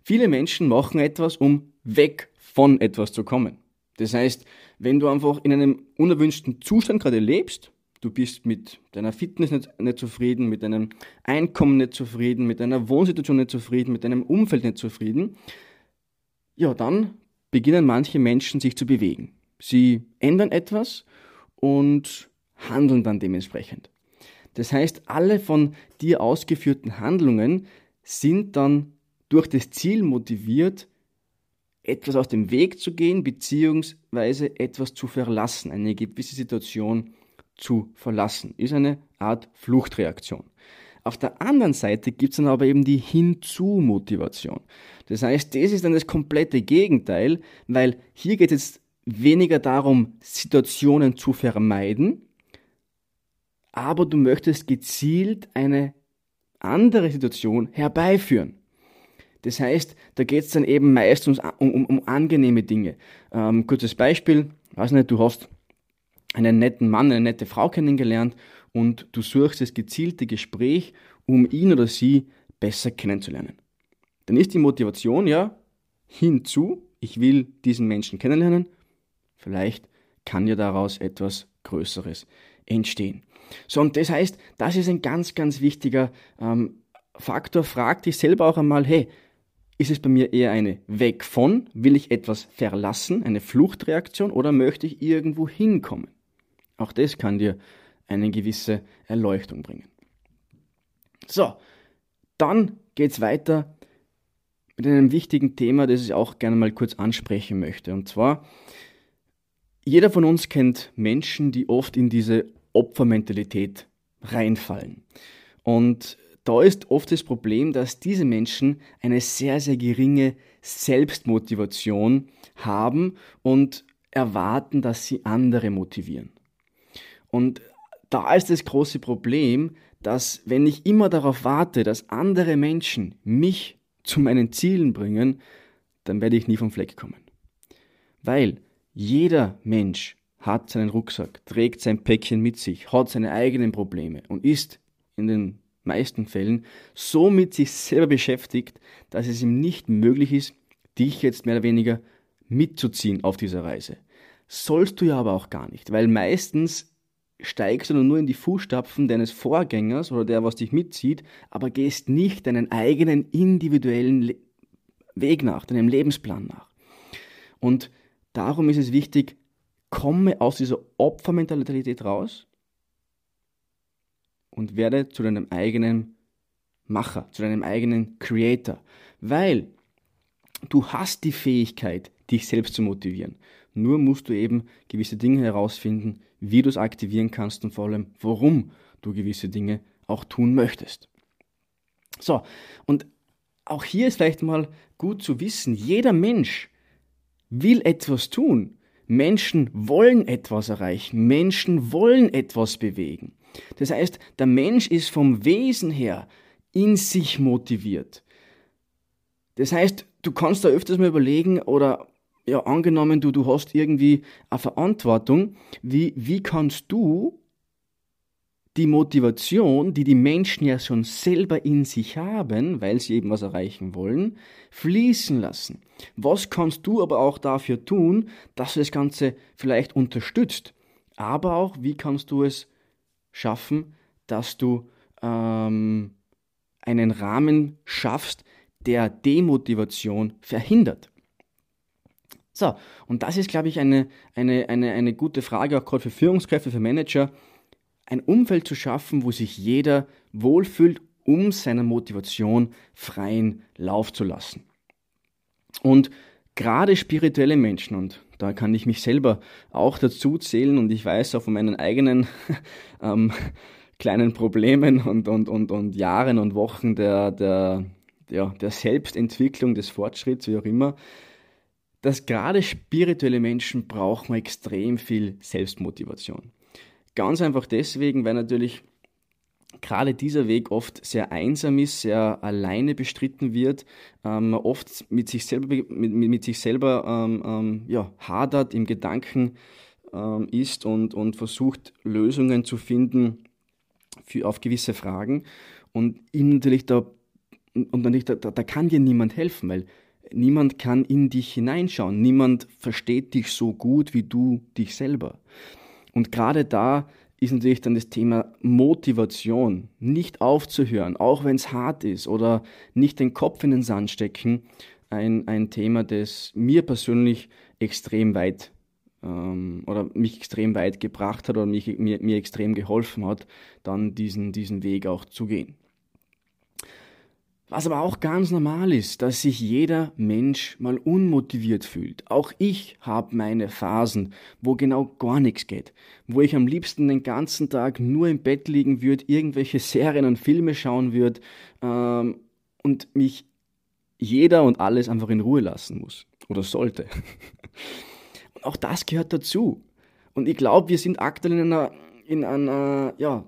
Viele 0.04 0.28
Menschen 0.28 0.68
machen 0.68 1.00
etwas, 1.00 1.38
um 1.38 1.72
weg 1.84 2.30
von 2.36 2.80
etwas 2.82 3.12
zu 3.12 3.24
kommen. 3.24 3.58
Das 3.98 4.14
heißt, 4.14 4.46
wenn 4.78 5.00
du 5.00 5.08
einfach 5.08 5.40
in 5.44 5.54
einem 5.54 5.84
unerwünschten 5.98 6.62
Zustand 6.62 7.02
gerade 7.02 7.20
lebst, 7.20 7.72
du 8.02 8.10
bist 8.10 8.46
mit 8.46 8.80
deiner 8.92 9.14
Fitness 9.14 9.52
nicht, 9.52 9.80
nicht, 9.80 10.00
zufrieden, 10.00 10.48
mit 10.48 10.64
deinem 10.64 10.90
Einkommen 11.24 11.78
nicht 11.78 11.94
zufrieden, 11.94 12.48
mit 12.48 12.60
deiner 12.60 12.90
Wohnsituation 12.90 13.38
nicht 13.38 13.52
zufrieden, 13.52 13.94
mit 13.94 14.04
deinem 14.04 14.24
Umfeld 14.24 14.64
nicht 14.64 14.78
zufrieden, 14.78 15.38
ja, 16.56 16.74
dann 16.74 17.16
beginnen 17.52 17.86
manche 17.86 18.20
Menschen 18.20 18.60
sich 18.60 18.76
zu 18.76 18.86
bewegen. 18.86 19.34
Sie 19.60 20.04
ändern 20.20 20.52
etwas 20.52 21.06
und 21.56 22.30
handeln 22.56 23.04
dann 23.04 23.20
dementsprechend. 23.20 23.90
Das 24.56 24.74
heißt, 24.74 25.04
alle 25.06 25.40
von 25.40 25.76
dir 26.02 26.22
ausgeführten 26.22 27.00
Handlungen 27.00 27.68
sind 28.04 28.56
dann 28.56 28.94
durch 29.30 29.48
das 29.48 29.70
Ziel 29.70 30.04
motiviert, 30.04 30.88
etwas 31.84 32.16
aus 32.16 32.28
dem 32.28 32.52
Weg 32.52 32.80
zu 32.80 32.94
gehen, 32.94 33.24
beziehungsweise 33.24 34.60
etwas 34.60 34.94
zu 34.94 35.08
verlassen, 35.08 35.72
eine 35.72 35.96
gewisse 35.96 36.36
Situation 36.36 37.14
zu 37.56 37.92
verlassen. 37.96 38.54
Ist 38.58 38.74
eine 38.74 38.98
Art 39.20 39.50
Fluchtreaktion. 39.54 40.44
Auf 41.04 41.18
der 41.18 41.42
anderen 41.42 41.74
Seite 41.74 42.12
gibt 42.12 42.34
es 42.34 42.38
dann 42.38 42.48
aber 42.48 42.66
eben 42.66 42.84
die 42.84 42.98
Hinzu-Motivation. 42.98 44.62
Das 45.08 45.24
heißt, 45.24 45.56
das 45.56 45.72
ist 45.72 45.84
dann 45.84 45.94
das 45.94 46.06
komplette 46.06 46.62
Gegenteil, 46.62 47.42
weil 47.68 47.98
hier 48.14 48.38
geht 48.38 48.52
es 48.52 48.62
jetzt 48.62 48.82
weniger 49.06 49.60
darum, 49.60 50.14
Situationen 50.22 51.18
zu 51.18 51.34
vermeiden, 51.34 52.30
aber 53.72 54.06
du 54.06 54.18
möchtest 54.18 54.68
gezielt 54.68 55.50
eine 55.54 55.94
andere 56.60 57.10
Situation 57.10 57.70
herbeiführen. 57.72 58.60
Das 59.42 59.60
heißt, 59.60 59.96
da 60.16 60.24
geht 60.24 60.44
es 60.44 60.52
dann 60.52 60.64
eben 60.64 60.94
meistens 60.94 61.40
um, 61.58 61.72
um, 61.72 61.86
um 61.86 62.08
angenehme 62.08 62.62
Dinge. 62.62 62.96
Ähm, 63.32 63.66
kurzes 63.66 63.96
Beispiel, 63.96 64.50
weiß 64.76 64.92
nicht, 64.92 65.10
du 65.10 65.18
hast 65.18 65.50
einen 66.34 66.60
netten 66.60 66.90
Mann, 66.90 67.12
eine 67.12 67.22
nette 67.22 67.46
Frau 67.46 67.70
kennengelernt 67.70 68.36
und 68.74 69.08
du 69.12 69.22
suchst 69.22 69.62
das 69.62 69.74
gezielte 69.74 70.28
Gespräch, 70.28 70.94
um 71.26 71.50
ihn 71.50 71.74
oder 71.74 71.88
sie 71.88 72.28
besser 72.60 72.92
kennenzulernen. 72.92 73.58
Dann 74.26 74.38
ist 74.38 74.54
die 74.54 74.60
Motivation 74.60 75.28
ja 75.28 75.58
hinzu, 76.08 76.88
ich 77.00 77.20
will 77.20 77.48
diesen 77.66 77.88
Menschen 77.88 78.20
kennenlernen, 78.20 78.68
vielleicht 79.36 79.88
kann 80.26 80.48
ja 80.48 80.56
daraus 80.56 80.98
etwas 81.00 81.48
Größeres 81.64 82.28
entstehen. 82.66 83.24
So, 83.68 83.82
und 83.82 83.98
das 83.98 84.10
heißt, 84.10 84.38
das 84.58 84.76
ist 84.76 84.88
ein 84.88 85.02
ganz, 85.02 85.36
ganz 85.36 85.62
wichtiger 85.62 86.12
ähm, 86.40 86.82
Faktor. 87.16 87.64
Frag 87.64 88.04
dich 88.04 88.18
selber 88.18 88.46
auch 88.46 88.58
einmal, 88.58 88.86
hey, 88.86 89.08
ist 89.78 89.92
es 89.92 90.00
bei 90.00 90.10
mir 90.10 90.32
eher 90.32 90.52
eine 90.52 90.80
Weg 90.88 91.26
von, 91.26 91.70
will 91.74 91.96
ich 91.96 92.12
etwas 92.12 92.44
verlassen, 92.44 93.24
eine 93.24 93.42
Fluchtreaktion 93.42 94.32
oder 94.32 94.52
möchte 94.52 94.86
ich 94.86 95.02
irgendwo 95.02 95.50
hinkommen? 95.50 96.10
Auch 96.82 96.92
das 96.92 97.18
kann 97.18 97.38
dir 97.38 97.58
eine 98.08 98.32
gewisse 98.32 98.82
Erleuchtung 99.08 99.62
bringen. 99.62 99.88
So, 101.28 101.54
dann 102.38 102.80
geht 102.96 103.12
es 103.12 103.22
weiter 103.22 103.76
mit 104.76 104.88
einem 104.88 105.12
wichtigen 105.12 105.56
Thema, 105.56 105.86
das 105.86 106.02
ich 106.02 106.14
auch 106.14 106.40
gerne 106.40 106.56
mal 106.56 106.72
kurz 106.72 106.96
ansprechen 106.96 107.60
möchte. 107.60 107.94
Und 107.94 108.10
zwar, 108.10 108.46
jeder 109.86 110.10
von 110.10 110.26
uns 110.26 110.50
kennt 110.50 110.92
Menschen, 110.96 111.52
die 111.52 111.70
oft 111.70 111.96
in 111.96 112.10
diese 112.10 112.48
Opfermentalität 112.74 113.88
reinfallen. 114.22 115.04
Und 115.64 116.18
da 116.44 116.62
ist 116.64 116.90
oft 116.90 117.12
das 117.12 117.24
Problem, 117.24 117.72
dass 117.72 118.00
diese 118.00 118.26
Menschen 118.26 118.82
eine 119.02 119.22
sehr, 119.22 119.60
sehr 119.60 119.78
geringe 119.78 120.36
Selbstmotivation 120.62 122.30
haben 122.56 123.16
und 123.44 123.86
erwarten, 124.10 124.82
dass 124.82 125.06
sie 125.06 125.24
andere 125.26 125.70
motivieren. 125.70 126.32
Und 127.32 127.62
da 128.10 128.34
ist 128.36 128.50
das 128.50 128.66
große 128.66 129.00
Problem, 129.00 129.72
dass 130.02 130.42
wenn 130.46 130.66
ich 130.66 130.86
immer 130.86 131.10
darauf 131.10 131.44
warte, 131.44 131.84
dass 131.84 132.10
andere 132.10 132.58
Menschen 132.58 133.16
mich 133.24 133.80
zu 134.04 134.20
meinen 134.20 134.52
Zielen 134.52 134.94
bringen, 134.94 135.42
dann 136.04 136.22
werde 136.22 136.36
ich 136.36 136.48
nie 136.48 136.58
vom 136.58 136.72
Fleck 136.72 136.98
kommen. 136.98 137.16
Weil 138.22 138.58
jeder 138.94 139.60
Mensch 139.64 140.18
hat 140.40 140.70
seinen 140.70 140.90
Rucksack, 140.90 141.46
trägt 141.46 141.82
sein 141.82 142.04
Päckchen 142.04 142.42
mit 142.42 142.58
sich, 142.58 142.92
hat 142.92 143.10
seine 143.10 143.32
eigenen 143.32 143.72
Probleme 143.72 144.24
und 144.28 144.44
ist 144.44 144.80
in 145.16 145.28
den 145.28 145.60
meisten 145.84 146.26
Fällen 146.26 146.66
so 146.94 147.30
mit 147.30 147.54
sich 147.54 147.72
selber 147.72 148.08
beschäftigt, 148.08 148.80
dass 149.10 149.28
es 149.28 149.42
ihm 149.42 149.60
nicht 149.60 149.88
möglich 149.88 150.34
ist, 150.34 150.54
dich 150.98 151.22
jetzt 151.22 151.46
mehr 151.46 151.56
oder 151.56 151.64
weniger 151.64 152.02
mitzuziehen 152.48 153.24
auf 153.24 153.38
dieser 153.38 153.64
Reise. 153.64 153.98
Sollst 154.48 155.00
du 155.00 155.06
ja 155.06 155.18
aber 155.18 155.34
auch 155.34 155.50
gar 155.50 155.72
nicht, 155.72 155.92
weil 155.92 156.08
meistens 156.08 156.91
steigst 157.44 157.90
du 157.90 157.96
nur 157.96 158.18
in 158.18 158.28
die 158.28 158.34
Fußstapfen 158.34 159.08
deines 159.08 159.32
Vorgängers 159.32 160.12
oder 160.12 160.26
der, 160.26 160.44
was 160.44 160.56
dich 160.56 160.72
mitzieht, 160.72 161.24
aber 161.50 161.70
gehst 161.70 162.10
nicht 162.10 162.48
deinen 162.48 162.72
eigenen 162.72 163.30
individuellen 163.32 164.22
Le 164.22 164.36
Weg 165.14 165.44
nach, 165.44 165.66
deinem 165.66 165.90
Lebensplan 165.90 166.46
nach. 166.46 166.70
Und 167.60 167.92
darum 168.32 168.70
ist 168.70 168.78
es 168.78 168.94
wichtig, 168.94 169.36
komme 169.90 170.40
aus 170.40 170.56
dieser 170.56 170.80
Opfermentalität 170.98 172.06
raus 172.06 172.48
und 174.50 174.78
werde 174.78 175.10
zu 175.10 175.22
deinem 175.22 175.48
eigenen 175.50 176.16
Macher, 176.86 177.30
zu 177.32 177.42
deinem 177.42 177.62
eigenen 177.62 178.20
Creator, 178.20 178.82
weil 179.20 179.68
du 180.70 180.88
hast 180.88 181.24
die 181.24 181.34
Fähigkeit, 181.34 182.12
dich 182.32 182.48
selbst 182.48 182.74
zu 182.74 182.82
motivieren. 182.82 183.36
Nur 183.74 184.00
musst 184.00 184.30
du 184.30 184.34
eben 184.34 184.64
gewisse 184.88 185.18
Dinge 185.18 185.42
herausfinden, 185.44 186.22
wie 186.40 186.62
du 186.62 186.70
es 186.70 186.78
aktivieren 186.78 187.32
kannst 187.32 187.64
und 187.64 187.74
vor 187.74 187.86
allem, 187.86 188.08
warum 188.20 188.72
du 189.02 189.14
gewisse 189.14 189.50
Dinge 189.50 189.82
auch 190.08 190.26
tun 190.26 190.54
möchtest. 190.54 191.10
So, 192.20 192.42
und 192.86 193.06
auch 193.66 193.84
hier 193.84 194.08
ist 194.08 194.18
vielleicht 194.18 194.42
mal 194.42 194.68
gut 194.98 195.24
zu 195.24 195.40
wissen, 195.40 195.74
jeder 195.74 196.14
Mensch 196.14 196.70
will 197.50 197.82
etwas 197.86 198.30
tun. 198.30 198.78
Menschen 199.08 199.70
wollen 199.74 200.28
etwas 200.28 200.70
erreichen. 200.70 201.28
Menschen 201.28 201.92
wollen 201.92 202.34
etwas 202.34 202.78
bewegen. 202.78 203.34
Das 203.78 203.92
heißt, 203.92 204.20
der 204.40 204.46
Mensch 204.46 204.88
ist 204.88 205.10
vom 205.10 205.44
Wesen 205.44 205.92
her 205.92 206.28
in 206.72 206.96
sich 206.96 207.40
motiviert. 207.40 208.24
Das 209.56 209.74
heißt, 209.74 210.06
du 210.22 210.32
kannst 210.32 210.64
da 210.64 210.70
öfters 210.70 210.98
mal 210.98 211.08
überlegen 211.08 211.62
oder 211.62 212.08
ja, 212.52 212.60
angenommen, 212.66 213.22
du, 213.22 213.32
du 213.32 213.46
hast 213.46 213.74
irgendwie 213.74 214.24
eine 214.50 214.60
Verantwortung, 214.60 215.56
wie, 215.82 216.14
wie 216.18 216.44
kannst 216.44 216.92
du 216.92 217.40
die 218.76 218.88
Motivation, 218.88 219.94
die 219.94 220.04
die 220.04 220.16
Menschen 220.16 220.66
ja 220.66 220.78
schon 220.78 221.06
selber 221.06 221.66
in 221.66 221.86
sich 221.86 222.18
haben, 222.18 222.82
weil 222.82 223.00
sie 223.00 223.16
eben 223.16 223.30
was 223.30 223.42
erreichen 223.42 223.96
wollen, 223.96 224.38
fließen 224.70 225.40
lassen. 225.40 225.82
Was 226.18 226.50
kannst 226.50 226.86
du 226.88 227.02
aber 227.02 227.20
auch 227.20 227.38
dafür 227.38 227.86
tun, 227.86 228.30
dass 228.56 228.74
du 228.74 228.82
das 228.82 228.92
Ganze 228.92 229.36
vielleicht 229.56 229.96
unterstützt? 229.96 230.74
Aber 231.16 231.56
auch, 231.56 231.76
wie 231.80 231.96
kannst 231.96 232.32
du 232.32 232.44
es 232.44 232.68
schaffen, 233.32 233.94
dass 234.28 234.58
du 234.58 234.90
ähm, 235.22 236.16
einen 236.82 237.12
Rahmen 237.12 237.78
schaffst, 237.86 238.44
der 238.86 239.10
Demotivation 239.10 240.34
verhindert? 240.42 241.11
So, 242.54 242.76
und 243.08 243.24
das 243.24 243.38
ist, 243.38 243.50
glaube 243.50 243.70
ich, 243.70 243.80
eine, 243.80 244.08
eine, 244.36 244.68
eine, 244.70 244.92
eine 244.92 245.14
gute 245.14 245.42
Frage, 245.42 245.78
auch 245.78 245.86
gerade 245.86 246.04
für 246.04 246.10
Führungskräfte, 246.10 246.72
für 246.72 246.80
Manager, 246.80 247.32
ein 248.06 248.20
Umfeld 248.20 248.68
zu 248.68 248.76
schaffen, 248.76 249.24
wo 249.24 249.32
sich 249.32 249.58
jeder 249.58 250.08
wohlfühlt, 250.34 251.02
um 251.24 251.52
seiner 251.52 251.84
Motivation 251.84 252.74
freien 252.94 253.64
Lauf 253.78 254.12
zu 254.12 254.24
lassen. 254.24 254.66
Und 255.82 256.10
gerade 256.56 256.96
spirituelle 256.96 257.56
Menschen, 257.56 257.96
und 257.96 258.22
da 258.38 258.54
kann 258.54 258.74
ich 258.74 258.86
mich 258.86 259.02
selber 259.02 259.40
auch 259.70 259.98
dazu 259.98 260.38
zählen, 260.38 260.78
und 260.78 260.92
ich 260.92 261.06
weiß 261.06 261.36
auch 261.36 261.44
von 261.44 261.54
meinen 261.54 261.76
eigenen 261.76 262.28
ähm, 263.02 263.32
kleinen 263.98 264.34
Problemen 264.34 265.02
und, 265.02 265.28
und, 265.28 265.48
und, 265.48 265.72
und 265.72 265.96
Jahren 265.96 266.38
und 266.38 266.56
Wochen 266.56 266.96
der, 266.96 267.32
der, 267.32 267.86
ja, 268.30 268.54
der 268.60 268.72
Selbstentwicklung, 268.72 269.76
des 269.76 269.90
Fortschritts, 269.90 270.48
wie 270.48 270.58
auch 270.58 270.66
immer, 270.66 270.96
dass 272.02 272.26
gerade 272.26 272.62
spirituelle 272.64 273.40
Menschen 273.40 273.88
brauchen 273.88 274.36
extrem 274.36 274.98
viel 274.98 275.38
Selbstmotivation. 275.40 276.52
Ganz 277.16 277.42
einfach 277.42 277.66
deswegen, 277.66 278.26
weil 278.26 278.34
natürlich 278.34 278.84
gerade 279.80 280.14
dieser 280.14 280.48
Weg 280.48 280.72
oft 280.72 281.06
sehr 281.06 281.32
einsam 281.32 281.78
ist, 281.80 282.02
sehr 282.02 282.44
alleine 282.44 282.96
bestritten 282.96 283.54
wird, 283.54 283.86
ähm, 284.24 284.54
oft 284.54 285.06
mit 285.10 285.30
sich 285.30 285.46
selber, 285.46 285.68
mit, 285.68 285.90
mit 285.90 286.44
sich 286.44 286.60
selber 286.60 287.06
ähm, 287.08 287.44
ähm, 287.46 287.84
ja, 287.88 288.12
hadert, 288.20 288.74
im 288.74 288.86
Gedanken 288.86 289.54
ähm, 290.14 290.48
ist 290.52 290.86
und, 290.86 291.14
und 291.14 291.36
versucht, 291.36 291.94
Lösungen 292.04 292.66
zu 292.66 292.78
finden 292.78 293.46
für, 294.26 294.46
auf 294.46 294.60
gewisse 294.60 294.94
Fragen. 294.94 295.44
Und 295.94 296.20
ihm 296.32 296.50
natürlich 296.50 296.86
da, 296.86 297.06
und 297.74 297.94
natürlich 297.94 298.26
da, 298.26 298.36
da, 298.36 298.52
da 298.52 298.64
kann 298.64 298.90
dir 298.90 299.00
niemand 299.00 299.38
helfen, 299.38 299.70
weil 299.70 299.86
niemand 300.34 300.80
kann 300.80 301.06
in 301.06 301.30
dich 301.30 301.54
hineinschauen. 301.54 302.22
Niemand 302.22 302.68
versteht 302.78 303.34
dich 303.34 303.52
so 303.52 303.74
gut 303.74 304.14
wie 304.14 304.24
du 304.24 304.62
dich 304.78 304.96
selber. 304.96 305.40
Und 306.14 306.32
gerade 306.32 306.66
da 306.66 307.08
ist 307.40 307.52
natürlich 307.52 307.82
dann 307.82 307.96
das 307.96 308.10
Thema 308.10 308.54
Motivation, 308.62 309.90
nicht 310.00 310.42
aufzuhören, 310.42 311.18
auch 311.18 311.44
wenn 311.44 311.56
es 311.56 311.72
hart 311.72 312.04
ist 312.04 312.28
oder 312.28 312.62
nicht 312.94 313.20
den 313.20 313.34
Kopf 313.34 313.64
in 313.64 313.72
den 313.72 313.84
Sand 313.84 314.12
stecken, 314.12 314.62
ein, 315.10 315.48
ein 315.48 315.70
Thema, 315.70 316.04
das 316.04 316.52
mir 316.56 316.84
persönlich 316.84 317.50
extrem 317.80 318.36
weit 318.36 318.72
ähm, 319.24 319.84
oder 319.88 320.10
mich 320.14 320.38
extrem 320.38 320.76
weit 320.76 321.00
gebracht 321.00 321.50
hat 321.50 321.58
oder 321.58 321.66
mich, 321.66 321.88
mir, 321.98 322.20
mir 322.22 322.38
extrem 322.38 322.76
geholfen 322.76 323.26
hat, 323.26 323.48
dann 323.84 324.16
diesen, 324.16 324.52
diesen 324.52 324.84
Weg 324.84 325.08
auch 325.08 325.26
zu 325.26 325.48
gehen. 325.48 325.76
Was 327.72 327.86
aber 327.86 328.02
auch 328.02 328.20
ganz 328.20 328.52
normal 328.52 328.92
ist, 328.92 329.22
dass 329.22 329.44
sich 329.44 329.62
jeder 329.62 330.12
Mensch 330.18 330.78
mal 330.82 330.98
unmotiviert 330.98 331.86
fühlt. 331.86 332.30
Auch 332.30 332.52
ich 332.58 332.98
habe 333.00 333.34
meine 333.34 333.70
Phasen, 333.70 334.34
wo 334.62 334.76
genau 334.76 335.06
gar 335.20 335.40
nichts 335.40 335.68
geht, 335.68 335.94
wo 336.28 336.42
ich 336.42 336.54
am 336.54 336.68
liebsten 336.68 337.08
den 337.08 337.24
ganzen 337.24 337.70
Tag 337.70 338.02
nur 338.02 338.28
im 338.28 338.40
Bett 338.40 338.68
liegen 338.68 339.02
würde, 339.02 339.24
irgendwelche 339.28 339.80
Serien 339.80 340.26
und 340.26 340.38
Filme 340.38 340.76
schauen 340.76 341.14
würde 341.14 341.40
ähm, 341.82 342.42
und 342.84 343.08
mich 343.16 343.46
jeder 344.20 344.64
und 344.64 344.82
alles 344.82 345.08
einfach 345.08 345.30
in 345.30 345.40
Ruhe 345.40 345.62
lassen 345.62 346.02
muss 346.02 346.28
oder 346.50 346.64
sollte. 346.64 347.06
Und 348.54 348.66
auch 348.66 348.76
das 348.76 349.06
gehört 349.06 349.32
dazu. 349.32 349.82
Und 350.34 350.50
ich 350.50 350.58
glaube, 350.58 350.90
wir 350.90 350.98
sind 350.98 351.20
aktuell 351.22 351.58
in 351.58 351.72
einer, 351.72 351.92
in 352.28 352.44
einer 352.44 353.14
ja, 353.18 353.46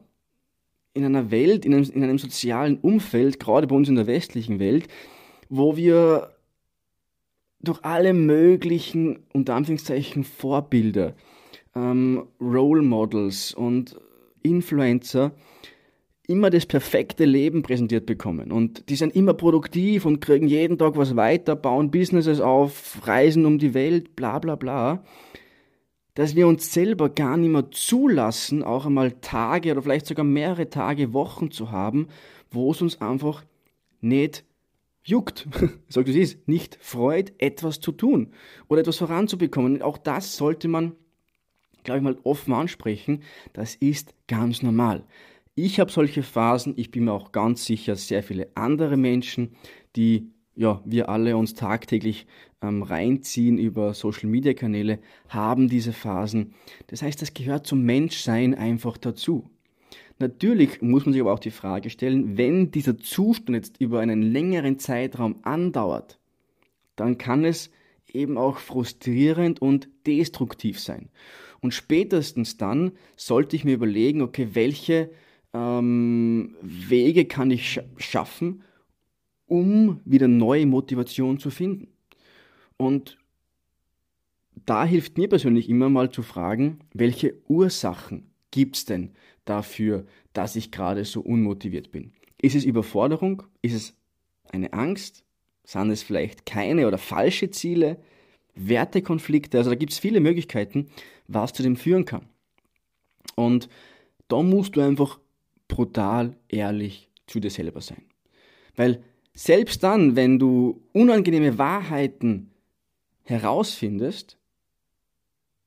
in 0.94 1.06
einer 1.06 1.32
Welt, 1.32 1.66
in 1.66 1.74
einem, 1.74 1.90
in 1.92 2.04
einem 2.04 2.18
sozialen 2.18 2.78
Umfeld, 2.78 3.40
gerade 3.40 3.68
bei 3.68 3.76
uns 3.76 3.90
in 3.90 3.96
der 3.96 4.08
westlichen 4.08 4.60
Welt, 4.60 4.88
wo 5.50 5.76
wir 5.76 6.32
durch 7.60 7.84
alle 7.84 8.14
möglichen, 8.14 9.20
unter 9.34 9.56
Anführungszeichen, 9.56 10.24
Vorbilder, 10.24 11.16
ähm, 11.76 12.28
Role 12.40 12.82
Models 12.82 13.54
und 13.54 13.96
Influencer 14.44 15.32
immer 16.28 16.50
das 16.50 16.66
perfekte 16.66 17.26
Leben 17.26 17.64
präsentiert 17.64 18.06
bekommen. 18.06 18.52
Und 18.52 18.90
die 18.90 18.96
sind 18.96 19.16
immer 19.16 19.34
produktiv 19.34 20.06
und 20.06 20.22
kriegen 20.22 20.48
jeden 20.48 20.78
Tag 20.78 20.96
was 20.96 21.16
weiter, 21.16 21.56
bauen 21.56 21.92
Businesses 21.92 22.40
auf, 22.40 23.06
reisen 23.06 23.46
um 23.46 23.58
die 23.58 23.74
Welt, 23.74 24.16
bla 24.16 24.40
bla 24.40 24.56
bla. 24.56 25.04
Dass 26.16 26.36
wir 26.36 26.48
uns 26.48 26.72
selber 26.72 27.10
gar 27.10 27.38
nicht 27.38 27.50
mehr 27.50 27.72
zulassen, 27.72 28.64
auch 28.64 28.86
einmal 28.86 29.14
Tage 29.14 29.72
oder 29.72 29.82
vielleicht 29.82 30.06
sogar 30.06 30.26
mehrere 30.26 30.70
Tage, 30.70 31.14
Wochen 31.14 31.50
zu 31.52 31.72
haben, 31.72 32.08
wo 32.52 32.72
es 32.72 32.82
uns 32.82 33.02
einfach 33.02 33.44
nicht 34.02 34.46
juckt, 35.04 35.48
sag 35.90 36.08
es 36.08 36.16
ist, 36.16 36.48
nicht 36.48 36.78
freut, 36.82 37.34
etwas 37.40 37.80
zu 37.80 37.92
tun 37.92 38.32
oder 38.68 38.82
etwas 38.82 38.98
voranzubekommen. 38.98 39.82
Auch 39.82 39.98
das 39.98 40.38
sollte 40.38 40.68
man, 40.68 40.94
glaube 41.84 41.98
ich 42.00 42.04
mal, 42.04 42.18
offen 42.24 42.54
ansprechen. 42.54 43.24
Das 43.54 43.76
ist 43.76 44.14
ganz 44.28 44.62
normal. 44.62 45.04
Ich 45.56 45.80
habe 45.80 45.92
solche 45.92 46.24
Phasen, 46.24 46.74
ich 46.78 46.90
bin 46.90 47.06
mir 47.06 47.14
auch 47.14 47.32
ganz 47.32 47.66
sicher, 47.66 47.96
sehr 47.96 48.24
viele 48.24 48.50
andere 48.56 48.98
Menschen, 48.98 49.56
die 49.96 50.33
ja, 50.56 50.82
wir 50.86 51.10
alle 51.10 51.36
uns 51.38 51.54
tagtäglich 51.54 52.28
ähm, 52.62 52.84
reinziehen 52.84 53.58
über 53.58 53.94
Social 53.94 54.30
Media 54.30 54.54
Kanäle, 54.54 55.00
haben 55.30 55.68
diese 55.68 55.94
Phasen. 55.94 56.54
Das 56.88 57.02
heißt, 57.02 57.22
das 57.22 57.34
gehört 57.34 57.68
zum 57.68 57.84
Menschsein 57.84 58.54
einfach 58.56 58.98
dazu. 58.98 59.50
Natürlich 60.20 60.82
muss 60.82 61.06
man 61.06 61.14
sich 61.14 61.22
aber 61.22 61.34
auch 61.34 61.40
die 61.40 61.52
Frage 61.52 61.90
stellen, 61.90 62.38
wenn 62.38 62.72
dieser 62.72 62.98
Zustand 62.98 63.56
jetzt 63.56 63.82
über 63.82 64.00
einen 64.00 64.22
längeren 64.22 64.80
Zeitraum 64.80 65.38
andauert, 65.42 66.20
dann 66.96 67.18
kann 67.18 67.44
es 67.44 67.72
eben 68.08 68.38
auch 68.38 68.58
frustrierend 68.58 69.62
und 69.62 69.90
destruktiv 70.06 70.80
sein. 70.80 71.10
Und 71.62 71.74
spätestens 71.74 72.58
dann 72.58 72.92
sollte 73.16 73.56
ich 73.56 73.66
mir 73.66 73.74
überlegen, 73.74 74.22
okay, 74.22 74.50
welche 74.54 75.10
ähm, 75.54 76.56
Wege 76.62 77.26
kann 77.26 77.52
ich 77.52 77.68
sch 77.70 77.80
schaffen, 77.98 78.64
um 79.48 80.00
wieder 80.06 80.28
neue 80.28 80.66
Motivation 80.66 81.40
zu 81.40 81.50
finden. 81.50 81.88
Und 82.78 83.18
da 84.66 84.86
hilft 84.86 85.18
mir 85.18 85.28
persönlich 85.28 85.70
immer 85.70 85.90
mal 85.90 86.12
zu 86.12 86.22
fragen, 86.22 86.80
welche 86.94 87.36
Ursachen 87.48 88.32
gibt 88.52 88.78
es 88.78 88.86
denn 88.86 89.12
dafür, 89.46 90.06
dass 90.34 90.56
ich 90.56 90.72
gerade 90.72 91.06
so 91.06 91.22
unmotiviert 91.22 91.92
bin? 91.92 92.14
Ist 92.42 92.56
es 92.56 92.66
Überforderung? 92.66 93.44
Ist 93.62 93.74
es 93.74 93.96
eine 94.52 94.74
Angst? 94.74 95.24
Sind 95.64 95.90
es 95.92 96.04
vielleicht 96.04 96.46
keine 96.46 96.88
oder 96.88 96.98
falsche 96.98 97.50
Ziele? 97.50 98.02
Wertekonflikte? 98.56 99.58
Also 99.58 99.70
da 99.70 99.76
gibt 99.76 99.92
es 99.92 100.00
viele 100.00 100.20
Möglichkeiten, 100.20 100.88
was 101.28 101.54
zu 101.54 101.64
dem 101.64 101.76
führen 101.76 102.06
kann. 102.06 102.28
Und 103.36 103.70
da 104.28 104.42
musst 104.42 104.76
du 104.76 104.82
einfach 104.82 105.20
brutal 105.68 106.36
ehrlich 106.50 107.10
zu 107.28 107.40
dir 107.40 107.50
selber 107.50 107.82
sein. 107.82 108.04
Weil 108.76 109.04
selbst 109.34 109.84
dann, 109.84 110.16
wenn 110.16 110.40
du 110.40 110.82
unangenehme 110.94 111.58
Wahrheiten 111.58 112.52
herausfindest, 113.24 114.38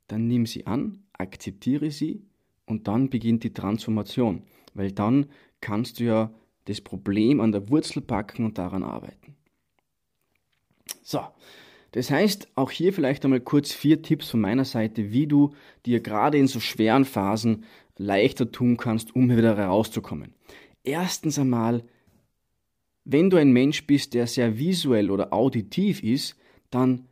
dann 0.09 0.29
nimm 0.29 0.47
sie 0.47 0.67
an, 0.67 1.03
akzeptiere 1.13 1.91
sie 1.91 2.23
und 2.65 2.87
dann 2.89 3.11
beginnt 3.11 3.45
die 3.45 3.53
Transformation, 3.53 4.43
weil 4.75 4.93
dann 4.93 5.27
kannst 5.61 5.99
du 5.99 6.05
ja 6.05 6.35
das 6.67 6.81
Problem 6.81 7.41
an 7.41 7.53
der 7.53 7.69
Wurzel 7.69 8.03
packen 8.03 8.45
und 8.45 8.59
daran 8.59 8.83
arbeiten. 8.83 9.37
So, 11.03 11.21
das 11.93 12.11
heißt, 12.11 12.49
auch 12.57 12.71
hier 12.71 12.93
vielleicht 12.93 13.25
einmal 13.25 13.41
kurz 13.41 13.73
vier 13.73 14.03
Tipps 14.03 14.29
von 14.29 14.41
meiner 14.41 14.65
Seite, 14.65 15.13
wie 15.13 15.27
du 15.27 15.55
dir 15.87 16.01
gerade 16.01 16.39
in 16.39 16.47
so 16.47 16.61
schweren 16.61 17.05
Phasen 17.05 17.65
leichter 17.97 18.51
tun 18.51 18.77
kannst, 18.77 19.15
um 19.17 19.31
wieder 19.31 19.57
herauszukommen. 19.57 20.35
Erstens 20.85 21.39
einmal, 21.39 21.85
wenn 23.07 23.31
du 23.31 23.37
ein 23.37 23.53
Mensch 23.53 23.87
bist, 23.87 24.15
der 24.15 24.27
sehr 24.27 24.59
visuell 24.59 25.11
oder 25.11 25.33
auditiv 25.33 26.03
ist, 26.03 26.37
dann 26.71 27.07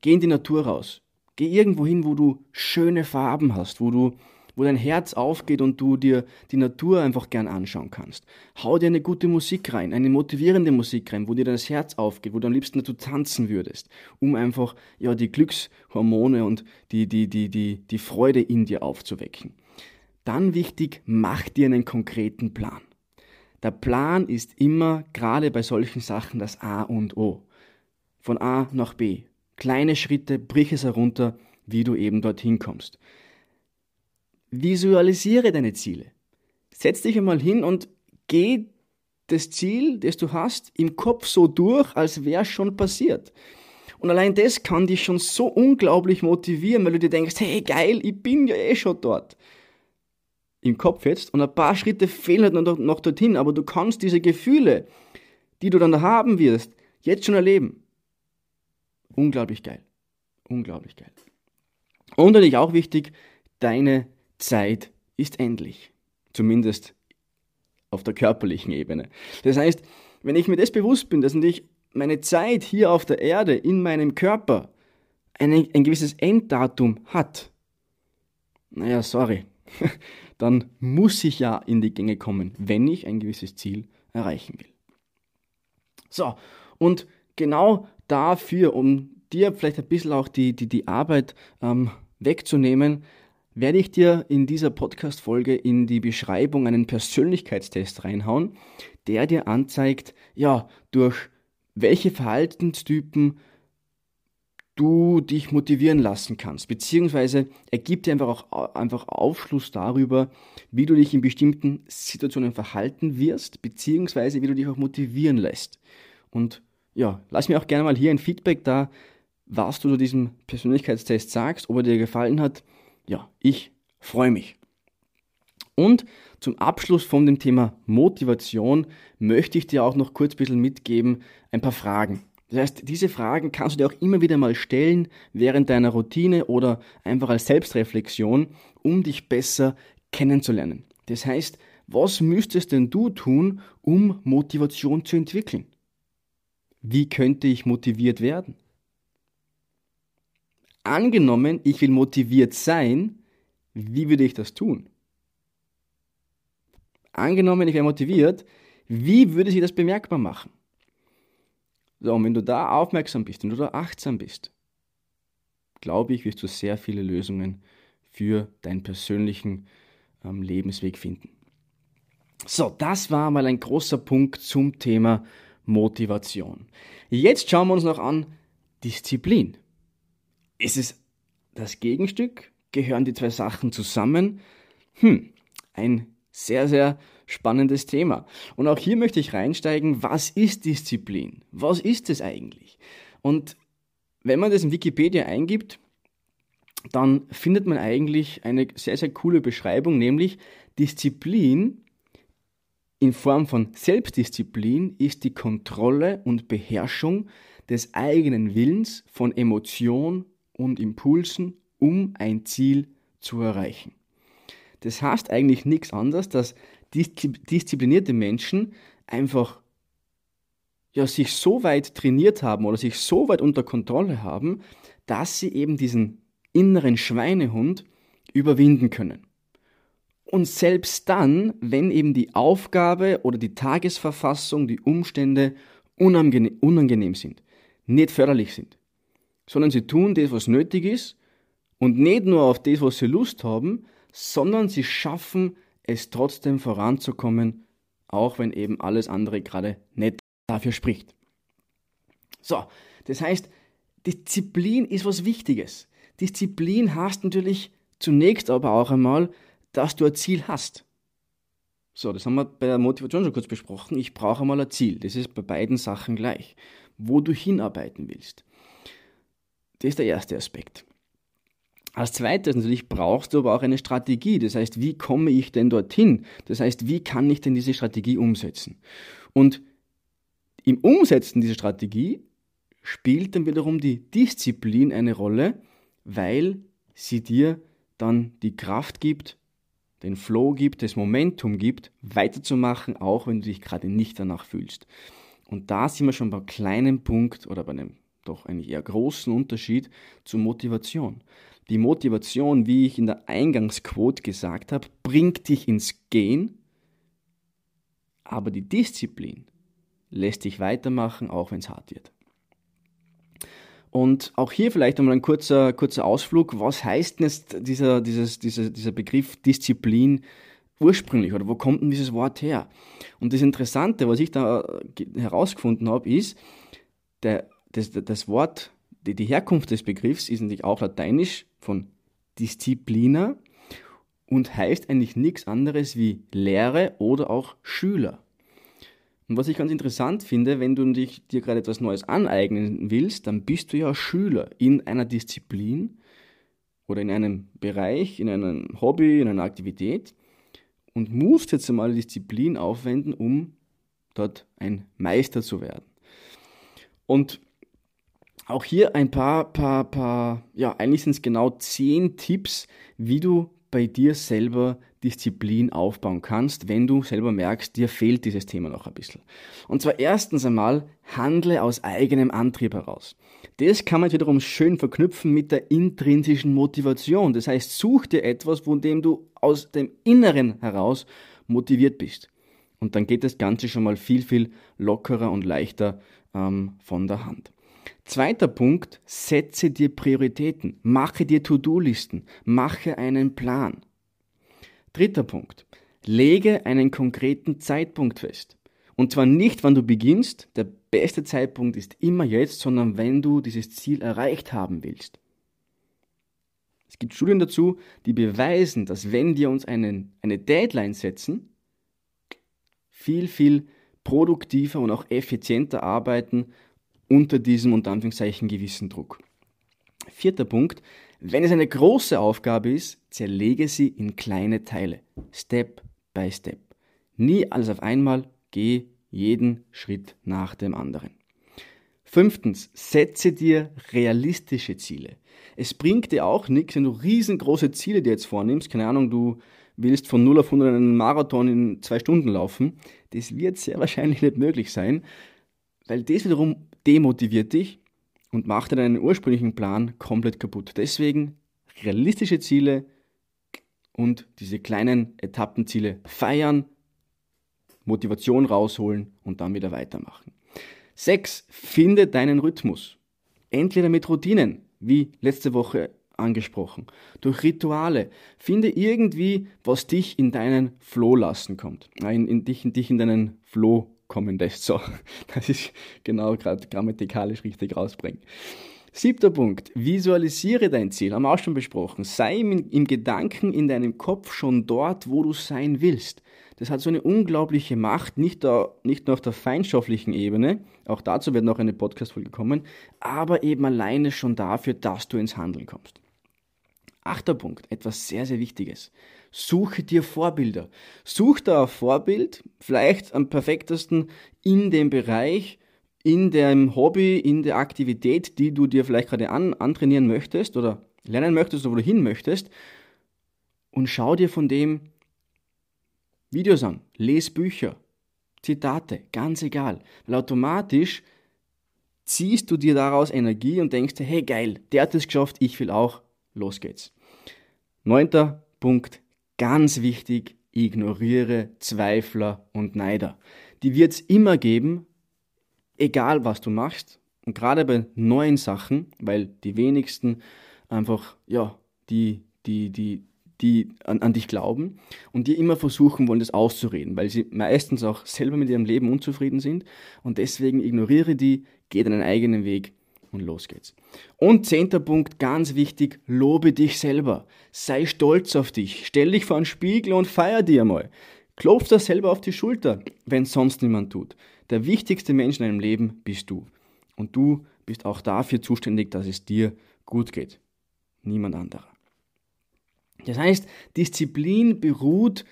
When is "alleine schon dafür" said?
493.64-494.74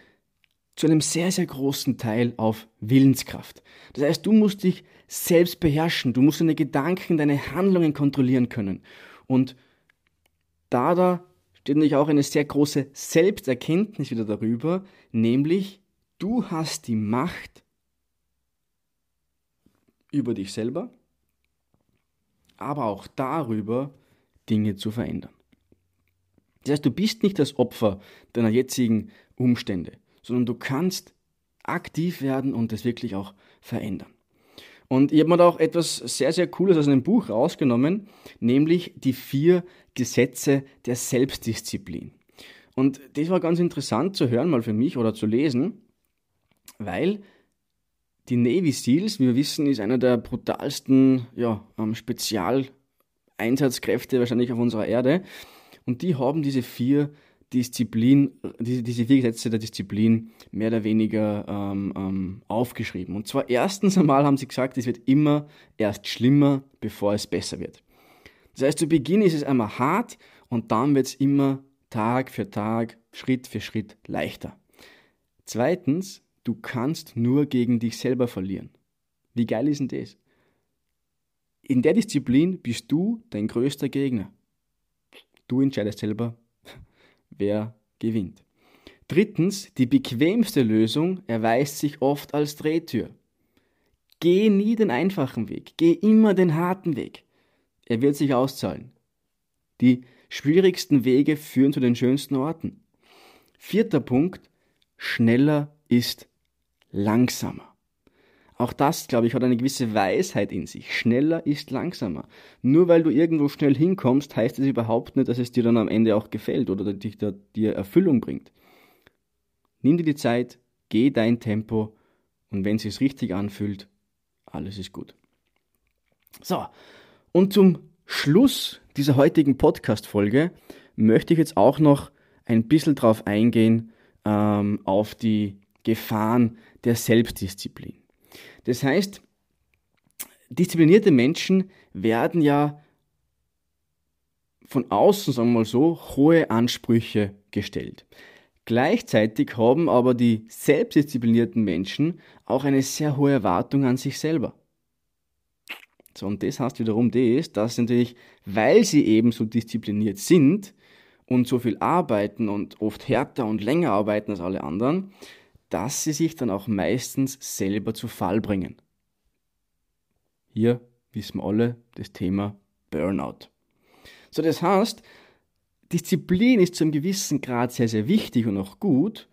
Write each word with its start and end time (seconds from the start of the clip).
zu 0.79 0.87
einem 0.87 1.01
sehr, 1.01 1.33
sehr 1.33 1.47
großen 1.47 1.99
Teil 1.99 2.35
auf 2.37 2.69
Willenskraft. 2.79 3.65
Das 3.95 4.05
heißt, 4.05 4.25
du 4.25 4.31
musst 4.33 4.63
dich 4.63 4.85
selbst 5.09 5.59
beherrschen, 5.59 6.13
du 6.13 6.23
musst 6.23 6.41
deine 6.41 6.55
Gedanken, 6.55 7.17
deine 7.17 7.53
Handlungen 7.53 7.95
kontrollieren 7.95 8.49
können. 8.49 8.83
Und 9.27 9.57
da 10.71 10.95
da 10.95 11.25
steht 11.55 11.75
natürlich 11.75 11.97
auch 11.97 12.07
eine 12.07 12.23
sehr 12.23 12.45
große 12.45 12.91
Selbsterkenntnis 12.93 14.13
wieder 14.13 14.25
darüber, 14.25 14.85
nämlich 15.11 15.83
du 16.21 16.45
hast 16.45 16.87
die 16.87 16.95
Macht 16.95 17.65
über 20.13 20.33
dich 20.33 20.53
selber, 20.53 20.93
aber 22.57 22.85
auch 22.85 23.09
darüber, 23.09 23.93
Dinge 24.49 24.77
zu 24.77 24.93
verändern. 24.93 25.33
Das 26.63 26.75
heißt, 26.75 26.87
du 26.87 26.93
bist 26.93 27.25
nicht 27.25 27.41
das 27.41 27.59
Opfer 27.59 28.01
deiner 28.33 28.49
jetzigen 28.49 29.11
Umstände, 29.35 29.99
sondern 30.29 30.47
du 30.47 30.55
kannst 30.55 31.13
aktiv 31.65 32.23
werden 32.23 32.55
und 32.55 32.73
es 32.73 32.85
wirklich 32.85 33.17
auch 33.17 33.35
verändern. 33.61 34.09
Und 34.87 35.11
ich 35.13 35.19
habe 35.21 35.29
mir 35.29 35.37
da 35.37 35.49
auch 35.49 35.59
etwas 35.59 35.97
sehr, 35.97 36.33
sehr 36.33 36.47
Cooles 36.47 36.79
aus 36.79 36.87
einem 36.87 37.03
Buch 37.03 37.29
rausgenommen, 37.29 38.09
nämlich 38.41 38.95
die 38.97 39.13
vier 39.13 39.65
Gesetze 39.95 40.63
der 40.87 40.97
Selbstdisziplin. 40.97 42.13
Und 42.75 43.01
das 43.15 43.29
war 43.29 43.41
ganz 43.41 43.59
interessant 43.59 44.17
zu 44.17 44.31
hören, 44.31 44.49
mal 44.49 44.63
für 44.63 44.73
mich 44.73 44.97
oder 44.97 45.13
zu 45.13 45.27
lesen, 45.27 45.83
weil 46.79 47.21
die 48.29 48.37
Navy 48.37 48.71
SEALs, 48.73 49.19
wie 49.19 49.27
wir 49.27 49.37
wissen, 49.37 49.67
ist 49.67 49.81
einer 49.81 49.99
der 49.99 50.19
brutalsten 50.19 51.27
ja, 51.35 51.65
Spezialeinsatzkräfte 51.93 54.19
wahrscheinlich 54.19 54.53
auf 54.53 54.59
unserer 54.59 54.87
Erde. 54.87 55.23
Und 55.87 56.03
die 56.03 56.17
haben 56.17 56.43
diese 56.43 56.63
vier 56.63 57.11
Disziplin, 57.53 58.33
diese, 58.61 58.83
diese 58.83 59.07
vier 59.07 59.17
Gesetze 59.17 59.49
der 59.51 59.59
Disziplin 59.59 60.31
mehr 60.51 60.69
oder 60.69 60.85
weniger 60.85 61.47
ähm, 61.49 61.93
ähm, 61.97 62.43
aufgeschrieben. 62.49 63.17
Und 63.17 63.27
zwar 63.27 63.49
erstens 63.49 63.97
einmal 63.97 64.25
haben 64.25 64.37
sie 64.37 64.49
gesagt, 64.49 64.77
es 64.77 64.87
wird 64.87 65.01
immer 65.07 65.49
erst 65.79 66.07
schlimmer, 66.07 66.63
bevor 66.81 67.15
es 67.15 67.27
besser 67.27 67.59
wird. 67.59 67.83
Das 68.55 68.67
heißt, 68.67 68.79
zu 68.79 68.87
Beginn 68.87 69.23
ist 69.23 69.35
es 69.35 69.45
einmal 69.45 69.79
hart 69.79 70.19
und 70.49 70.73
dann 70.73 70.95
wird 70.95 71.07
es 71.07 71.15
immer 71.15 71.63
Tag 71.91 72.31
für 72.31 72.51
Tag, 72.51 72.99
Schritt 73.13 73.47
für 73.47 73.61
Schritt 73.61 73.97
leichter. 74.07 74.59
Zweitens, 75.47 76.23
du 76.45 76.55
kannst 76.55 77.17
nur 77.17 77.47
gegen 77.47 77.79
dich 77.79 77.97
selber 77.97 78.29
verlieren. 78.29 78.71
Wie 79.35 79.47
geil 79.47 79.69
ist 79.69 79.79
denn 79.79 79.89
das? 79.89 80.19
In 81.63 81.81
der 81.83 81.95
Disziplin 81.95 82.61
bist 82.61 82.91
du 82.93 83.23
dein 83.31 83.47
größter 83.47 83.89
Gegner. 83.89 84.33
Du 85.47 85.63
entscheidest 85.63 85.99
selber, 86.01 86.37
wer 87.39 87.75
gewinnt. 87.99 88.45
Drittens, 89.09 89.73
die 89.75 89.87
bequemste 89.87 90.63
Lösung 90.63 91.23
erweist 91.27 91.79
sich 91.79 92.03
oft 92.03 92.35
als 92.35 92.57
Drehtür. 92.57 93.11
Geh 94.21 94.51
nie 94.51 94.77
den 94.77 94.91
einfachen 94.91 95.49
Weg, 95.49 95.75
geh 95.77 95.93
immer 95.93 96.35
den 96.35 96.55
harten 96.55 96.97
Weg. 96.97 97.25
Er 97.87 98.03
wird 98.03 98.17
sich 98.17 98.35
auszahlen. 98.35 98.91
Die 99.81 100.03
schwierigsten 100.29 101.05
Wege 101.05 101.37
führen 101.37 101.73
zu 101.73 101.81
den 101.81 101.95
schönsten 101.95 102.37
Orten. 102.37 102.81
Vierter 103.59 104.01
Punkt, 104.01 104.51
schneller 104.97 105.75
ist 105.89 106.29
langsamer. 106.91 107.68
Auch 108.59 108.73
das, 108.73 109.07
glaube 109.07 109.29
ich, 109.29 109.35
hat 109.35 109.45
eine 109.45 109.57
gewisse 109.57 109.95
Weisheit 109.95 110.51
in 110.51 110.67
sich. 110.67 110.93
Schneller 110.93 111.47
ist 111.47 111.71
langsamer. 111.71 112.27
Nur 112.61 112.89
weil 112.89 113.05
du 113.05 113.11
irgendwo 113.11 113.49
schnell 113.49 113.77
hinkommst, 113.77 114.35
heißt 114.35 114.59
es 114.59 114.67
überhaupt 114.67 115.15
nicht, 115.15 115.29
dass 115.29 115.39
es 115.39 115.53
dir 115.53 115.63
dann 115.63 115.77
am 115.77 115.87
Ende 115.87 116.17
auch 116.17 116.29
gefällt 116.31 116.69
oder 116.69 116.93
dich 116.93 117.19
da, 117.19 117.33
dir 117.55 117.75
Erfüllung 117.75 118.21
bringt. 118.21 118.51
Nimm 119.81 119.97
dir 119.97 120.03
die 120.03 120.17
Zeit, 120.17 120.59
geh 120.89 121.11
dein 121.11 121.39
Tempo 121.39 121.95
und 122.51 122.65
wenn 122.65 122.77
es 122.77 122.83
sich 122.83 122.99
richtig 122.99 123.33
anfühlt, 123.33 123.89
alles 124.45 124.77
ist 124.77 124.93
gut. 124.93 125.15
So, 126.43 126.67
und 127.31 127.53
zum 127.53 127.79
Schluss 128.07 128.81
dieser 128.97 129.15
heutigen 129.15 129.57
Podcast-Folge 129.57 130.51
möchte 130.97 131.33
ich 131.33 131.39
jetzt 131.39 131.57
auch 131.57 131.79
noch 131.79 132.11
ein 132.45 132.67
bisschen 132.67 132.97
drauf 132.97 133.25
eingehen 133.25 133.93
ähm, 134.25 134.81
auf 134.83 135.15
die 135.15 135.61
Gefahren 135.85 136.59
der 136.83 136.97
Selbstdisziplin. 136.97 137.95
Das 138.65 138.83
heißt, 138.83 139.23
disziplinierte 140.51 141.11
Menschen 141.11 141.71
werden 141.93 142.41
ja 142.41 142.81
von 144.67 144.91
außen, 144.91 145.33
sagen 145.33 145.53
wir 145.53 145.61
mal 145.61 145.65
so, 145.65 145.99
hohe 146.17 146.51
Ansprüche 146.51 147.35
gestellt. 147.51 148.07
Gleichzeitig 148.67 149.57
haben 149.57 149.89
aber 149.89 150.13
die 150.13 150.45
selbstdisziplinierten 150.49 151.63
Menschen 151.65 152.21
auch 152.45 152.65
eine 152.65 152.83
sehr 152.83 153.17
hohe 153.17 153.33
Erwartung 153.33 153.85
an 153.85 153.97
sich 153.97 154.19
selber. 154.19 154.55
So, 156.15 156.27
und 156.27 156.43
das 156.43 156.61
heißt 156.61 156.79
wiederum 156.79 157.11
das, 157.11 157.53
dass 157.53 157.79
natürlich, 157.79 158.15
weil 158.45 158.85
sie 158.85 159.07
eben 159.07 159.33
so 159.33 159.45
diszipliniert 159.45 160.19
sind 160.19 160.75
und 161.27 161.47
so 161.47 161.59
viel 161.59 161.79
arbeiten 161.79 162.49
und 162.49 162.81
oft 162.81 163.09
härter 163.09 163.47
und 163.47 163.63
länger 163.63 163.93
arbeiten 163.93 164.33
als 164.33 164.41
alle 164.41 164.63
anderen, 164.63 165.13
dass 165.71 166.05
sie 166.05 166.13
sich 166.13 166.35
dann 166.35 166.51
auch 166.51 166.67
meistens 166.67 167.39
selber 167.41 167.95
zu 167.95 168.09
Fall 168.09 168.41
bringen. 168.41 168.77
Hier 170.49 170.81
wissen 171.13 171.39
wir 171.39 171.45
alle 171.45 171.77
das 171.95 172.13
Thema 172.13 172.57
Burnout. 172.91 173.49
So, 174.31 174.43
das 174.43 174.63
heißt, 174.63 175.03
Disziplin 175.93 176.61
ist 176.61 176.75
zu 176.75 176.85
einem 176.85 176.93
gewissen 176.93 177.41
Grad 177.41 177.73
sehr, 177.73 177.89
sehr 177.89 178.09
wichtig 178.09 178.47
und 178.47 178.59
auch 178.59 178.79
gut, 178.79 179.29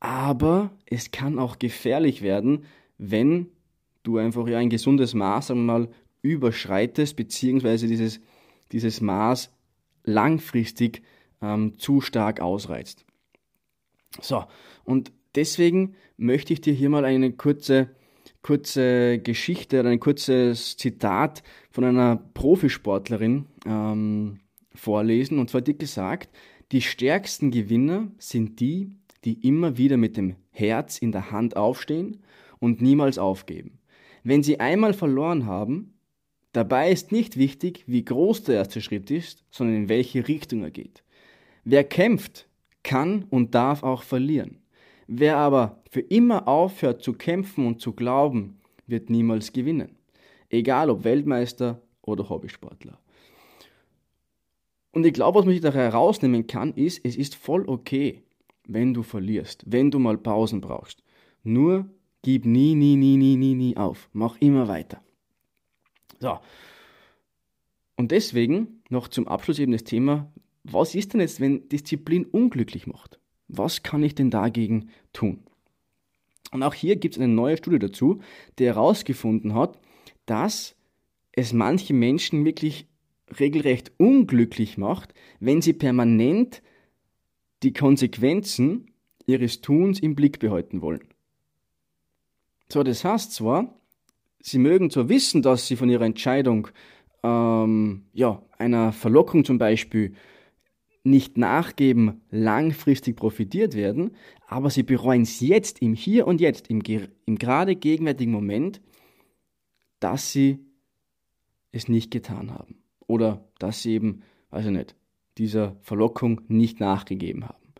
aber 0.00 0.70
es 0.86 1.10
kann 1.10 1.38
auch 1.38 1.58
gefährlich 1.58 2.22
werden, 2.22 2.64
wenn 2.98 3.48
du 4.02 4.18
einfach 4.18 4.46
ja 4.48 4.58
ein 4.58 4.70
gesundes 4.70 5.14
Maß 5.14 5.52
einmal 5.52 5.88
überschreitest, 6.22 7.16
beziehungsweise 7.16 7.86
dieses, 7.86 8.20
dieses 8.72 9.00
Maß 9.00 9.50
langfristig 10.04 11.02
ähm, 11.40 11.78
zu 11.78 12.00
stark 12.00 12.40
ausreizt. 12.40 13.04
So, 14.20 14.44
und 14.84 15.12
deswegen 15.34 15.94
möchte 16.16 16.52
ich 16.52 16.60
dir 16.60 16.72
hier 16.72 16.90
mal 16.90 17.04
eine 17.04 17.32
kurze, 17.32 17.90
kurze 18.42 19.18
Geschichte 19.18 19.80
oder 19.80 19.90
ein 19.90 20.00
kurzes 20.00 20.76
Zitat 20.76 21.42
von 21.70 21.84
einer 21.84 22.16
Profisportlerin 22.34 23.46
ähm, 23.66 24.40
vorlesen. 24.74 25.38
Und 25.38 25.50
zwar 25.50 25.60
hat 25.60 25.68
die 25.68 25.78
gesagt, 25.78 26.30
die 26.72 26.82
stärksten 26.82 27.50
Gewinner 27.50 28.10
sind 28.18 28.60
die, 28.60 28.96
die 29.24 29.46
immer 29.46 29.78
wieder 29.78 29.96
mit 29.96 30.16
dem 30.16 30.36
Herz 30.50 30.98
in 30.98 31.12
der 31.12 31.30
Hand 31.30 31.56
aufstehen 31.56 32.20
und 32.58 32.80
niemals 32.80 33.18
aufgeben. 33.18 33.78
Wenn 34.22 34.42
sie 34.42 34.60
einmal 34.60 34.94
verloren 34.94 35.46
haben, 35.46 35.94
dabei 36.52 36.90
ist 36.90 37.12
nicht 37.12 37.36
wichtig, 37.36 37.84
wie 37.86 38.04
groß 38.04 38.44
der 38.44 38.56
erste 38.56 38.80
Schritt 38.80 39.10
ist, 39.10 39.44
sondern 39.50 39.76
in 39.76 39.88
welche 39.88 40.26
Richtung 40.28 40.62
er 40.62 40.70
geht. 40.70 41.02
Wer 41.64 41.84
kämpft, 41.84 42.48
kann 42.82 43.24
und 43.30 43.54
darf 43.54 43.82
auch 43.82 44.02
verlieren. 44.02 44.63
Wer 45.06 45.36
aber 45.36 45.82
für 45.90 46.00
immer 46.00 46.48
aufhört 46.48 47.02
zu 47.02 47.12
kämpfen 47.12 47.66
und 47.66 47.80
zu 47.80 47.92
glauben, 47.92 48.60
wird 48.86 49.10
niemals 49.10 49.52
gewinnen. 49.52 49.96
Egal 50.48 50.90
ob 50.90 51.04
Weltmeister 51.04 51.82
oder 52.02 52.28
Hobbysportler. 52.28 52.98
Und 54.92 55.04
ich 55.04 55.12
glaube, 55.12 55.38
was 55.38 55.44
man 55.44 55.54
sich 55.54 55.62
da 55.62 55.72
herausnehmen 55.72 56.46
kann, 56.46 56.72
ist, 56.74 57.04
es 57.04 57.16
ist 57.16 57.34
voll 57.34 57.68
okay, 57.68 58.22
wenn 58.66 58.94
du 58.94 59.02
verlierst, 59.02 59.64
wenn 59.66 59.90
du 59.90 59.98
mal 59.98 60.16
Pausen 60.16 60.60
brauchst. 60.60 61.02
Nur 61.42 61.90
gib 62.22 62.46
nie, 62.46 62.74
nie, 62.74 62.96
nie, 62.96 63.16
nie, 63.16 63.36
nie, 63.36 63.54
nie 63.54 63.76
auf. 63.76 64.08
Mach 64.12 64.36
immer 64.40 64.68
weiter. 64.68 65.02
So. 66.20 66.38
Und 67.96 68.12
deswegen 68.12 68.82
noch 68.88 69.08
zum 69.08 69.28
Abschluss 69.28 69.58
eben 69.58 69.72
das 69.72 69.84
Thema, 69.84 70.32
was 70.62 70.94
ist 70.94 71.12
denn 71.12 71.20
jetzt, 71.20 71.40
wenn 71.40 71.68
Disziplin 71.68 72.24
unglücklich 72.24 72.86
macht? 72.86 73.18
Was 73.56 73.82
kann 73.82 74.02
ich 74.02 74.14
denn 74.14 74.30
dagegen 74.30 74.90
tun? 75.12 75.44
Und 76.50 76.62
auch 76.62 76.74
hier 76.74 76.96
gibt 76.96 77.16
es 77.16 77.20
eine 77.20 77.32
neue 77.32 77.56
Studie 77.56 77.78
dazu, 77.78 78.20
die 78.58 78.66
herausgefunden 78.66 79.54
hat, 79.54 79.78
dass 80.26 80.76
es 81.32 81.52
manche 81.52 81.94
Menschen 81.94 82.44
wirklich 82.44 82.86
regelrecht 83.40 83.92
unglücklich 83.96 84.78
macht, 84.78 85.14
wenn 85.40 85.62
sie 85.62 85.72
permanent 85.72 86.62
die 87.62 87.72
Konsequenzen 87.72 88.92
ihres 89.26 89.60
Tuns 89.62 89.98
im 89.98 90.14
Blick 90.14 90.38
behalten 90.38 90.82
wollen. 90.82 91.08
So, 92.68 92.82
das 92.82 93.04
heißt 93.04 93.32
zwar, 93.32 93.74
sie 94.40 94.58
mögen 94.58 94.90
zwar 94.90 95.08
wissen, 95.08 95.42
dass 95.42 95.66
sie 95.66 95.76
von 95.76 95.88
ihrer 95.88 96.04
Entscheidung, 96.04 96.68
ähm, 97.22 98.04
ja, 98.12 98.42
einer 98.58 98.92
Verlockung 98.92 99.44
zum 99.44 99.58
Beispiel, 99.58 100.14
nicht 101.04 101.36
nachgeben, 101.36 102.22
langfristig 102.30 103.16
profitiert 103.16 103.74
werden, 103.74 104.16
aber 104.46 104.70
sie 104.70 104.82
bereuen 104.82 105.22
es 105.22 105.38
jetzt, 105.40 105.82
im 105.82 105.94
Hier 105.94 106.26
und 106.26 106.40
Jetzt, 106.40 106.68
im, 106.68 106.82
im 107.26 107.38
gerade 107.38 107.76
gegenwärtigen 107.76 108.32
Moment, 108.32 108.80
dass 110.00 110.32
sie 110.32 110.58
es 111.72 111.88
nicht 111.88 112.10
getan 112.10 112.52
haben. 112.52 112.76
Oder 113.06 113.46
dass 113.58 113.82
sie 113.82 113.92
eben, 113.92 114.22
weiß 114.50 114.66
ich 114.66 114.72
nicht, 114.72 114.96
dieser 115.36 115.76
Verlockung 115.82 116.40
nicht 116.48 116.80
nachgegeben 116.80 117.44
haben. 117.44 117.74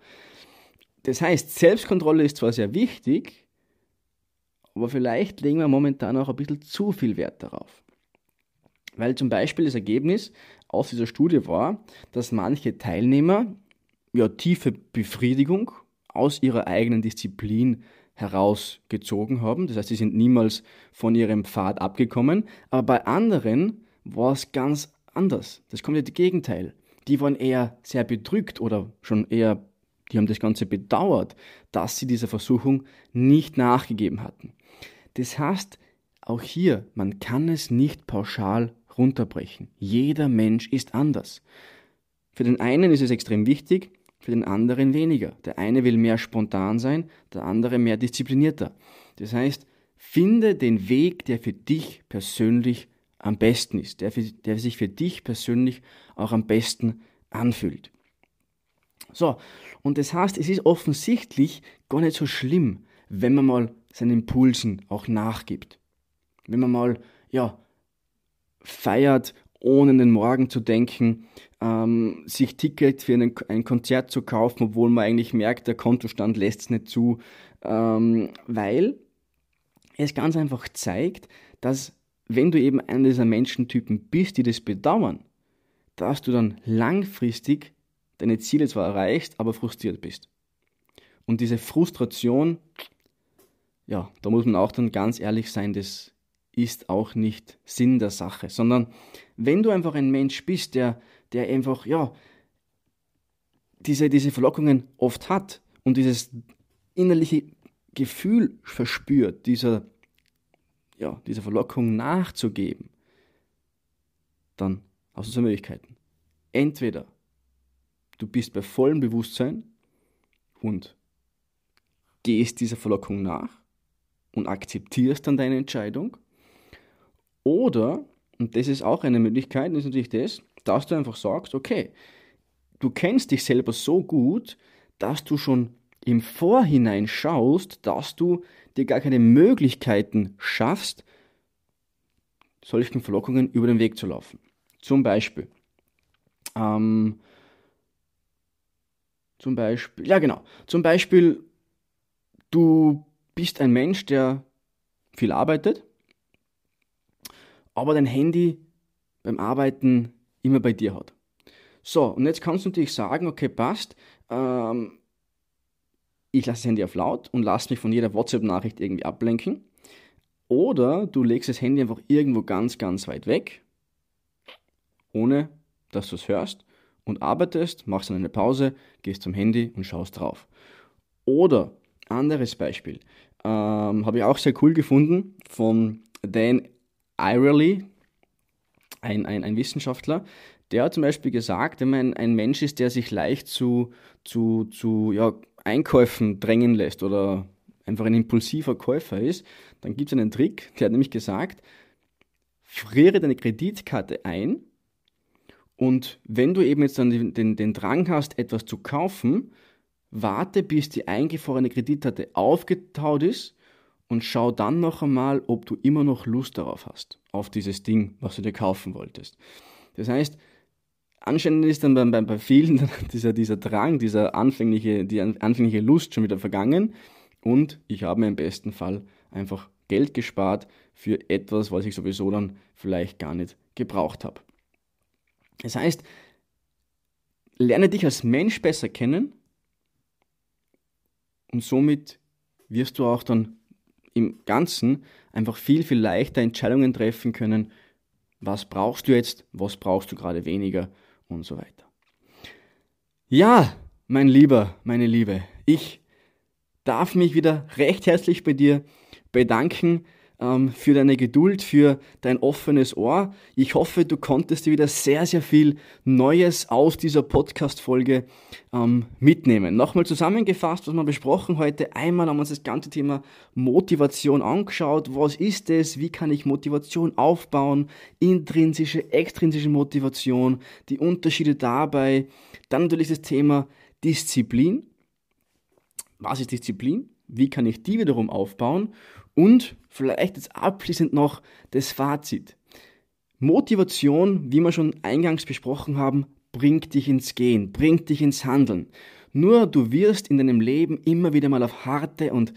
Das 1.04 1.20
heißt, 1.20 1.54
Selbstkontrolle 1.54 2.24
ist 2.24 2.38
zwar 2.38 2.52
sehr 2.52 2.74
wichtig, 2.74 3.46
aber 4.74 4.88
vielleicht 4.88 5.40
legen 5.40 5.60
wir 5.60 5.68
momentan 5.68 6.16
auch 6.16 6.28
ein 6.28 6.36
bisschen 6.36 6.62
zu 6.62 6.92
viel 6.92 7.16
Wert 7.16 7.42
darauf. 7.42 7.82
Weil 8.96 9.14
zum 9.14 9.28
Beispiel 9.28 9.64
das 9.64 9.74
Ergebnis 9.74 10.32
aus 10.74 10.90
dieser 10.90 11.06
Studie 11.06 11.46
war, 11.46 11.84
dass 12.12 12.32
manche 12.32 12.78
Teilnehmer 12.78 13.54
ja 14.12 14.28
tiefe 14.28 14.72
Befriedigung 14.72 15.70
aus 16.08 16.42
ihrer 16.42 16.66
eigenen 16.66 17.02
Disziplin 17.02 17.82
herausgezogen 18.14 19.42
haben. 19.42 19.66
Das 19.66 19.76
heißt, 19.76 19.88
sie 19.88 19.96
sind 19.96 20.14
niemals 20.14 20.62
von 20.92 21.14
ihrem 21.14 21.44
Pfad 21.44 21.80
abgekommen. 21.80 22.44
Aber 22.70 22.82
bei 22.82 23.06
anderen 23.06 23.84
war 24.04 24.32
es 24.32 24.52
ganz 24.52 24.92
anders. 25.12 25.62
Das 25.70 25.82
komplette 25.82 26.12
Gegenteil. 26.12 26.74
Die 27.08 27.20
waren 27.20 27.36
eher 27.36 27.76
sehr 27.82 28.04
bedrückt 28.04 28.60
oder 28.60 28.90
schon 29.02 29.26
eher, 29.28 29.64
die 30.10 30.18
haben 30.18 30.26
das 30.26 30.40
Ganze 30.40 30.64
bedauert, 30.64 31.34
dass 31.72 31.98
sie 31.98 32.06
dieser 32.06 32.28
Versuchung 32.28 32.84
nicht 33.12 33.58
nachgegeben 33.58 34.22
hatten. 34.22 34.52
Das 35.14 35.38
heißt, 35.38 35.78
auch 36.22 36.40
hier, 36.40 36.86
man 36.94 37.18
kann 37.18 37.48
es 37.48 37.70
nicht 37.70 38.06
pauschal 38.06 38.72
runterbrechen. 38.98 39.68
Jeder 39.78 40.28
Mensch 40.28 40.68
ist 40.68 40.94
anders. 40.94 41.42
Für 42.32 42.44
den 42.44 42.60
einen 42.60 42.90
ist 42.90 43.00
es 43.00 43.10
extrem 43.10 43.46
wichtig, 43.46 43.90
für 44.18 44.30
den 44.30 44.44
anderen 44.44 44.94
weniger. 44.94 45.36
Der 45.44 45.58
eine 45.58 45.84
will 45.84 45.96
mehr 45.96 46.18
spontan 46.18 46.78
sein, 46.78 47.10
der 47.32 47.44
andere 47.44 47.78
mehr 47.78 47.96
disziplinierter. 47.96 48.74
Das 49.16 49.32
heißt, 49.32 49.66
finde 49.96 50.54
den 50.54 50.88
Weg, 50.88 51.24
der 51.26 51.38
für 51.38 51.52
dich 51.52 52.02
persönlich 52.08 52.88
am 53.18 53.38
besten 53.38 53.78
ist, 53.78 54.00
der, 54.00 54.12
für, 54.12 54.22
der 54.22 54.58
sich 54.58 54.76
für 54.76 54.88
dich 54.88 55.24
persönlich 55.24 55.82
auch 56.16 56.32
am 56.32 56.46
besten 56.46 57.02
anfühlt. 57.30 57.90
So, 59.12 59.36
und 59.82 59.98
das 59.98 60.12
heißt, 60.12 60.38
es 60.38 60.48
ist 60.48 60.66
offensichtlich 60.66 61.62
gar 61.88 62.00
nicht 62.00 62.16
so 62.16 62.26
schlimm, 62.26 62.80
wenn 63.08 63.34
man 63.34 63.46
mal 63.46 63.74
seinen 63.92 64.10
Impulsen 64.10 64.82
auch 64.88 65.08
nachgibt. 65.08 65.78
Wenn 66.46 66.60
man 66.60 66.72
mal, 66.72 67.00
ja, 67.30 67.58
feiert, 68.64 69.34
ohne 69.60 69.92
in 69.92 69.98
den 69.98 70.10
Morgen 70.10 70.50
zu 70.50 70.60
denken, 70.60 71.26
ähm, 71.60 72.24
sich 72.26 72.56
Ticket 72.56 73.02
für 73.02 73.14
einen, 73.14 73.34
ein 73.48 73.64
Konzert 73.64 74.10
zu 74.10 74.22
kaufen, 74.22 74.64
obwohl 74.64 74.90
man 74.90 75.04
eigentlich 75.04 75.32
merkt, 75.32 75.66
der 75.66 75.74
Kontostand 75.74 76.36
lässt 76.36 76.62
es 76.62 76.70
nicht 76.70 76.88
zu, 76.88 77.18
ähm, 77.62 78.30
weil 78.46 78.98
es 79.96 80.14
ganz 80.14 80.36
einfach 80.36 80.68
zeigt, 80.68 81.28
dass 81.60 81.94
wenn 82.26 82.50
du 82.50 82.58
eben 82.58 82.80
einer 82.80 83.08
dieser 83.08 83.24
Menschentypen 83.24 84.08
bist, 84.08 84.36
die 84.36 84.42
das 84.42 84.60
bedauern, 84.60 85.24
dass 85.96 86.22
du 86.22 86.32
dann 86.32 86.60
langfristig 86.64 87.72
deine 88.18 88.38
Ziele 88.38 88.66
zwar 88.66 88.86
erreichst, 88.88 89.38
aber 89.38 89.52
frustriert 89.52 90.00
bist. 90.00 90.28
Und 91.26 91.40
diese 91.40 91.58
Frustration, 91.58 92.58
ja, 93.86 94.10
da 94.22 94.30
muss 94.30 94.44
man 94.44 94.56
auch 94.56 94.72
dann 94.72 94.92
ganz 94.92 95.20
ehrlich 95.20 95.52
sein, 95.52 95.72
das 95.72 96.13
ist 96.56 96.88
auch 96.88 97.14
nicht 97.14 97.58
Sinn 97.64 97.98
der 97.98 98.10
Sache, 98.10 98.48
sondern 98.48 98.92
wenn 99.36 99.62
du 99.62 99.70
einfach 99.70 99.94
ein 99.94 100.10
Mensch 100.10 100.44
bist, 100.46 100.74
der, 100.74 101.00
der 101.32 101.48
einfach, 101.48 101.86
ja, 101.86 102.12
diese, 103.80 104.08
diese 104.08 104.30
Verlockungen 104.30 104.88
oft 104.96 105.28
hat 105.28 105.60
und 105.82 105.96
dieses 105.96 106.30
innerliche 106.94 107.44
Gefühl 107.94 108.58
verspürt, 108.62 109.46
dieser, 109.46 109.84
ja, 110.98 111.20
dieser 111.26 111.42
Verlockung 111.42 111.96
nachzugeben, 111.96 112.88
dann 114.56 114.82
hast 115.12 115.28
du 115.28 115.32
zwei 115.32 115.42
Möglichkeiten. 115.42 115.96
Entweder 116.52 117.06
du 118.18 118.26
bist 118.26 118.52
bei 118.52 118.62
vollem 118.62 119.00
Bewusstsein 119.00 119.64
und 120.60 120.96
gehst 122.22 122.60
dieser 122.60 122.76
Verlockung 122.76 123.22
nach 123.22 123.60
und 124.34 124.48
akzeptierst 124.48 125.26
dann 125.26 125.36
deine 125.36 125.56
Entscheidung, 125.56 126.16
oder, 127.44 128.04
und 128.38 128.56
das 128.56 128.66
ist 128.66 128.82
auch 128.82 129.04
eine 129.04 129.20
Möglichkeit, 129.20 129.72
ist 129.72 129.84
natürlich 129.84 130.08
das, 130.08 130.42
dass 130.64 130.86
du 130.86 130.96
einfach 130.96 131.16
sagst, 131.16 131.54
okay, 131.54 131.92
du 132.80 132.90
kennst 132.90 133.30
dich 133.30 133.44
selber 133.44 133.72
so 133.72 134.02
gut, 134.02 134.56
dass 134.98 135.24
du 135.24 135.36
schon 135.36 135.74
im 136.04 136.20
Vorhinein 136.20 137.06
schaust, 137.06 137.86
dass 137.86 138.16
du 138.16 138.42
dir 138.76 138.84
gar 138.84 139.00
keine 139.00 139.18
Möglichkeiten 139.18 140.34
schaffst, 140.38 141.04
solchen 142.64 143.00
Verlockungen 143.00 143.50
über 143.50 143.66
den 143.66 143.78
Weg 143.78 143.96
zu 143.96 144.06
laufen. 144.06 144.38
Zum 144.80 145.02
Beispiel, 145.02 145.48
ähm, 146.56 147.20
zum 149.38 149.54
Beispiel, 149.54 150.08
ja 150.08 150.18
genau, 150.18 150.42
zum 150.66 150.82
Beispiel, 150.82 151.44
du 152.50 153.04
bist 153.34 153.60
ein 153.60 153.70
Mensch, 153.70 154.06
der 154.06 154.42
viel 155.16 155.32
arbeitet, 155.32 155.83
aber 157.74 157.94
dein 157.94 158.06
Handy 158.06 158.58
beim 159.22 159.38
Arbeiten 159.38 160.12
immer 160.42 160.60
bei 160.60 160.72
dir 160.72 160.94
hat. 160.94 161.12
So, 161.82 162.06
und 162.06 162.26
jetzt 162.26 162.40
kannst 162.40 162.64
du 162.64 162.70
natürlich 162.70 162.94
sagen, 162.94 163.26
okay, 163.26 163.48
passt, 163.48 163.94
ähm, 164.30 164.98
ich 166.30 166.46
lasse 166.46 166.62
das 166.62 166.64
Handy 166.66 166.82
auf 166.84 166.94
laut 166.94 167.28
und 167.32 167.42
lasse 167.42 167.70
mich 167.70 167.78
von 167.78 167.92
jeder 167.92 168.14
WhatsApp-Nachricht 168.14 168.80
irgendwie 168.80 169.04
ablenken. 169.04 169.64
Oder 170.48 171.06
du 171.06 171.22
legst 171.22 171.48
das 171.48 171.60
Handy 171.60 171.82
einfach 171.82 172.00
irgendwo 172.08 172.42
ganz, 172.42 172.78
ganz 172.78 173.06
weit 173.08 173.26
weg, 173.26 173.62
ohne 175.12 175.48
dass 175.90 176.08
du 176.08 176.16
es 176.16 176.28
hörst 176.28 176.64
und 177.04 177.22
arbeitest, 177.22 177.86
machst 177.86 178.10
dann 178.10 178.16
eine 178.16 178.28
Pause, 178.28 178.74
gehst 179.02 179.22
zum 179.22 179.34
Handy 179.34 179.72
und 179.76 179.84
schaust 179.84 180.18
drauf. 180.18 180.46
Oder 181.24 181.72
anderes 182.08 182.56
Beispiel. 182.56 183.00
Ähm, 183.44 184.06
Habe 184.06 184.18
ich 184.18 184.24
auch 184.24 184.38
sehr 184.38 184.54
cool 184.62 184.74
gefunden 184.74 185.36
von 185.48 186.00
Dan 186.22 186.68
Irely, 187.20 187.84
ein, 189.00 189.26
ein, 189.26 189.44
ein 189.44 189.56
Wissenschaftler, 189.56 190.24
der 190.70 190.84
hat 190.84 190.94
zum 190.94 191.02
Beispiel 191.02 191.30
gesagt, 191.30 191.80
wenn 191.80 191.90
man 191.90 192.14
ein 192.14 192.34
Mensch 192.34 192.62
ist, 192.62 192.78
der 192.78 192.90
sich 192.90 193.10
leicht 193.10 193.46
zu, 193.46 193.92
zu, 194.24 194.64
zu 194.64 195.12
ja, 195.12 195.34
Einkäufen 195.62 196.40
drängen 196.40 196.74
lässt 196.74 197.02
oder 197.02 197.48
einfach 197.86 198.06
ein 198.06 198.14
impulsiver 198.14 198.76
Käufer 198.76 199.20
ist, 199.20 199.44
dann 199.82 199.94
gibt 199.94 200.10
es 200.10 200.18
einen 200.18 200.30
Trick, 200.30 200.72
der 200.78 200.86
hat 200.86 200.92
nämlich 200.92 201.10
gesagt, 201.10 201.62
friere 202.62 203.20
deine 203.20 203.36
Kreditkarte 203.36 204.24
ein 204.24 204.62
und 205.76 206.20
wenn 206.24 206.54
du 206.54 206.62
eben 206.62 206.82
jetzt 206.82 206.98
dann 206.98 207.10
den, 207.10 207.34
den, 207.34 207.56
den 207.56 207.72
Drang 207.72 208.08
hast, 208.08 208.38
etwas 208.38 208.64
zu 208.64 208.78
kaufen, 208.78 209.52
warte, 210.10 210.62
bis 210.62 210.88
die 210.88 211.08
eingefrorene 211.08 211.68
Kreditkarte 211.68 212.30
aufgetaut 212.32 213.22
ist 213.22 213.53
und 214.14 214.22
schau 214.22 214.52
dann 214.52 214.78
noch 214.78 215.02
einmal, 215.02 215.42
ob 215.48 215.66
du 215.66 215.76
immer 215.82 216.04
noch 216.04 216.24
Lust 216.24 216.56
darauf 216.56 216.86
hast, 216.86 217.18
auf 217.32 217.50
dieses 217.50 217.82
Ding, 217.82 218.14
was 218.20 218.36
du 218.36 218.42
dir 218.42 218.52
kaufen 218.52 218.94
wolltest. 218.94 219.36
Das 219.96 220.08
heißt, 220.08 220.38
anscheinend 221.18 221.64
ist 221.64 221.82
dann 221.82 221.94
bei, 221.94 222.04
bei, 222.04 222.20
bei 222.20 222.38
vielen 222.38 222.88
dieser, 223.12 223.32
dieser 223.32 223.56
Drang, 223.56 223.98
dieser 223.98 224.36
anfängliche, 224.36 225.04
die 225.04 225.20
anfängliche 225.20 225.80
Lust 225.80 226.14
schon 226.14 226.22
wieder 226.22 226.38
vergangen 226.38 226.94
und 227.40 227.80
ich 227.88 228.04
habe 228.04 228.20
mir 228.20 228.28
im 228.28 228.36
besten 228.36 228.70
Fall 228.70 229.04
einfach 229.32 229.68
Geld 229.88 230.14
gespart 230.14 230.68
für 230.92 231.28
etwas, 231.28 231.72
was 231.72 231.84
ich 231.84 231.96
sowieso 231.96 232.30
dann 232.30 232.56
vielleicht 232.76 233.18
gar 233.18 233.34
nicht 233.34 233.56
gebraucht 233.74 234.24
habe. 234.24 234.40
Das 235.58 235.74
heißt, 235.74 236.04
lerne 237.58 237.88
dich 237.88 238.04
als 238.04 238.22
Mensch 238.22 238.62
besser 238.62 238.88
kennen 238.88 239.32
und 241.50 241.64
somit 241.64 242.20
wirst 242.68 243.00
du 243.00 243.06
auch 243.06 243.24
dann 243.24 243.56
im 244.14 244.40
Ganzen 244.46 245.04
einfach 245.32 245.56
viel, 245.56 245.82
viel 245.82 245.98
leichter 245.98 246.40
Entscheidungen 246.40 246.92
treffen 246.92 247.32
können, 247.32 247.70
was 248.40 248.64
brauchst 248.64 249.08
du 249.08 249.12
jetzt, 249.12 249.44
was 249.52 249.76
brauchst 249.76 250.12
du 250.12 250.16
gerade 250.16 250.44
weniger? 250.44 250.88
Und 251.28 251.44
so 251.44 251.56
weiter. 251.56 251.84
Ja, 253.28 253.74
mein 254.06 254.28
Lieber, 254.28 254.76
meine 254.84 255.06
Liebe, 255.06 255.42
ich 255.64 256.00
darf 256.84 257.14
mich 257.14 257.34
wieder 257.34 257.66
recht 257.76 258.06
herzlich 258.06 258.44
bei 258.44 258.52
dir 258.52 258.84
bedanken 259.32 260.04
für 260.38 260.94
deine 260.94 261.16
Geduld, 261.16 261.62
für 261.62 261.98
dein 262.20 262.38
offenes 262.38 262.96
Ohr. 262.96 263.32
Ich 263.54 263.74
hoffe, 263.74 264.04
du 264.04 264.16
konntest 264.16 264.66
dir 264.66 264.72
wieder 264.72 264.88
sehr, 264.88 265.26
sehr 265.26 265.42
viel 265.42 265.76
Neues 266.04 266.68
aus 266.68 266.96
dieser 266.96 267.22
Podcast-Folge 267.22 268.24
ähm, 268.72 269.06
mitnehmen. 269.20 269.76
Nochmal 269.76 270.04
zusammengefasst, 270.04 270.88
was 270.88 270.94
wir 270.94 271.04
besprochen 271.04 271.56
heute. 271.58 271.94
Einmal 271.94 272.28
haben 272.28 272.36
wir 272.36 272.40
uns 272.40 272.48
das 272.48 272.64
ganze 272.64 272.90
Thema 272.90 273.22
Motivation 273.54 274.42
angeschaut. 274.42 275.14
Was 275.14 275.36
ist 275.36 275.70
es? 275.70 275.98
Wie 275.98 276.10
kann 276.10 276.32
ich 276.32 276.44
Motivation 276.44 277.16
aufbauen? 277.16 277.88
Intrinsische, 278.18 279.12
extrinsische 279.12 279.68
Motivation, 279.68 280.58
die 280.88 280.98
Unterschiede 280.98 281.54
dabei. 281.54 282.26
Dann 282.68 282.82
natürlich 282.82 283.08
das 283.08 283.22
Thema 283.22 283.68
Disziplin. 284.02 284.82
Was 286.18 286.40
ist 286.40 286.50
Disziplin? 286.50 287.08
Wie 287.28 287.48
kann 287.48 287.66
ich 287.66 287.82
die 287.82 287.98
wiederum 287.98 288.30
aufbauen? 288.30 288.92
Und 289.34 289.76
vielleicht 289.88 290.36
jetzt 290.36 290.54
abschließend 290.54 291.12
noch 291.12 291.42
das 291.70 291.92
Fazit. 291.92 292.56
Motivation, 293.38 294.52
wie 294.52 294.60
wir 294.60 294.72
schon 294.72 294.94
eingangs 295.02 295.44
besprochen 295.44 295.98
haben, 295.98 296.26
bringt 296.52 296.94
dich 296.94 297.08
ins 297.08 297.34
Gehen, 297.34 297.72
bringt 297.72 298.08
dich 298.08 298.22
ins 298.22 298.44
Handeln. 298.44 298.88
Nur 299.32 299.66
du 299.66 299.90
wirst 299.90 300.28
in 300.28 300.38
deinem 300.38 300.60
Leben 300.60 300.98
immer 301.04 301.32
wieder 301.32 301.48
mal 301.48 301.62
auf 301.62 301.84
harte 301.84 302.32
und 302.32 302.54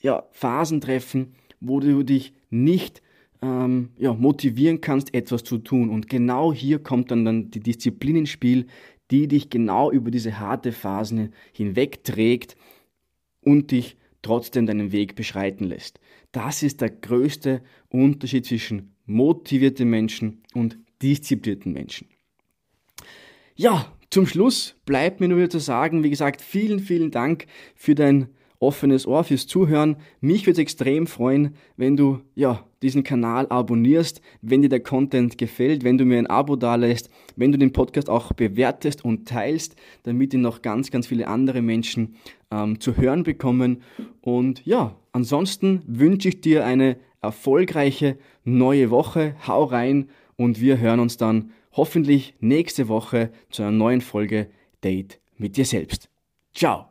ja, 0.00 0.24
Phasen 0.32 0.80
treffen, 0.80 1.34
wo 1.60 1.78
du 1.78 2.02
dich 2.02 2.32
nicht 2.48 3.02
ähm, 3.42 3.90
ja, 3.98 4.14
motivieren 4.14 4.80
kannst, 4.80 5.14
etwas 5.14 5.44
zu 5.44 5.58
tun. 5.58 5.90
Und 5.90 6.08
genau 6.08 6.52
hier 6.52 6.78
kommt 6.78 7.10
dann, 7.10 7.24
dann 7.24 7.50
die 7.50 7.60
Disziplin 7.60 8.16
ins 8.16 8.30
Spiel, 8.30 8.66
die 9.10 9.28
dich 9.28 9.50
genau 9.50 9.90
über 9.90 10.10
diese 10.10 10.38
harte 10.38 10.72
Phasen 10.72 11.32
hinweg 11.52 12.04
trägt 12.04 12.56
und 13.42 13.70
dich 13.70 13.96
trotzdem 14.22 14.66
deinen 14.66 14.92
Weg 14.92 15.14
beschreiten 15.14 15.64
lässt. 15.64 16.00
Das 16.32 16.62
ist 16.62 16.80
der 16.80 16.90
größte 16.90 17.62
Unterschied 17.88 18.46
zwischen 18.46 18.94
motivierten 19.06 19.88
Menschen 19.88 20.42
und 20.54 20.78
disziplinierten 21.02 21.72
Menschen. 21.72 22.08
Ja, 23.56 23.92
zum 24.10 24.26
Schluss 24.26 24.76
bleibt 24.86 25.20
mir 25.20 25.28
nur 25.28 25.38
wieder 25.38 25.50
zu 25.50 25.58
sagen, 25.58 26.02
wie 26.02 26.10
gesagt, 26.10 26.42
vielen, 26.42 26.80
vielen 26.80 27.10
Dank 27.10 27.46
für 27.74 27.94
dein 27.94 28.28
offenes 28.60 29.06
Ohr 29.06 29.24
fürs 29.24 29.46
Zuhören. 29.46 29.96
Mich 30.20 30.42
würde 30.42 30.52
es 30.52 30.58
extrem 30.58 31.06
freuen, 31.06 31.54
wenn 31.76 31.96
du 31.96 32.20
ja, 32.34 32.64
diesen 32.82 33.02
Kanal 33.02 33.46
abonnierst, 33.48 34.20
wenn 34.42 34.62
dir 34.62 34.68
der 34.68 34.80
Content 34.80 35.38
gefällt, 35.38 35.82
wenn 35.82 35.98
du 35.98 36.04
mir 36.04 36.18
ein 36.18 36.26
Abo 36.26 36.56
dalässt, 36.56 37.10
wenn 37.36 37.52
du 37.52 37.58
den 37.58 37.72
Podcast 37.72 38.08
auch 38.08 38.32
bewertest 38.32 39.04
und 39.04 39.26
teilst, 39.26 39.76
damit 40.02 40.34
ihn 40.34 40.42
noch 40.42 40.62
ganz, 40.62 40.90
ganz 40.90 41.06
viele 41.06 41.26
andere 41.26 41.62
Menschen 41.62 42.16
ähm, 42.50 42.80
zu 42.80 42.96
hören 42.96 43.22
bekommen. 43.22 43.82
Und 44.20 44.64
ja, 44.66 44.96
ansonsten 45.12 45.82
wünsche 45.86 46.28
ich 46.28 46.40
dir 46.40 46.64
eine 46.64 46.96
erfolgreiche 47.20 48.18
neue 48.44 48.90
Woche. 48.90 49.34
Hau 49.46 49.64
rein 49.64 50.08
und 50.36 50.60
wir 50.60 50.78
hören 50.78 51.00
uns 51.00 51.16
dann 51.16 51.50
hoffentlich 51.72 52.34
nächste 52.40 52.88
Woche 52.88 53.30
zu 53.50 53.62
einer 53.62 53.72
neuen 53.72 54.00
Folge 54.00 54.48
Date 54.82 55.20
mit 55.36 55.56
dir 55.56 55.64
selbst. 55.64 56.08
Ciao! 56.54 56.89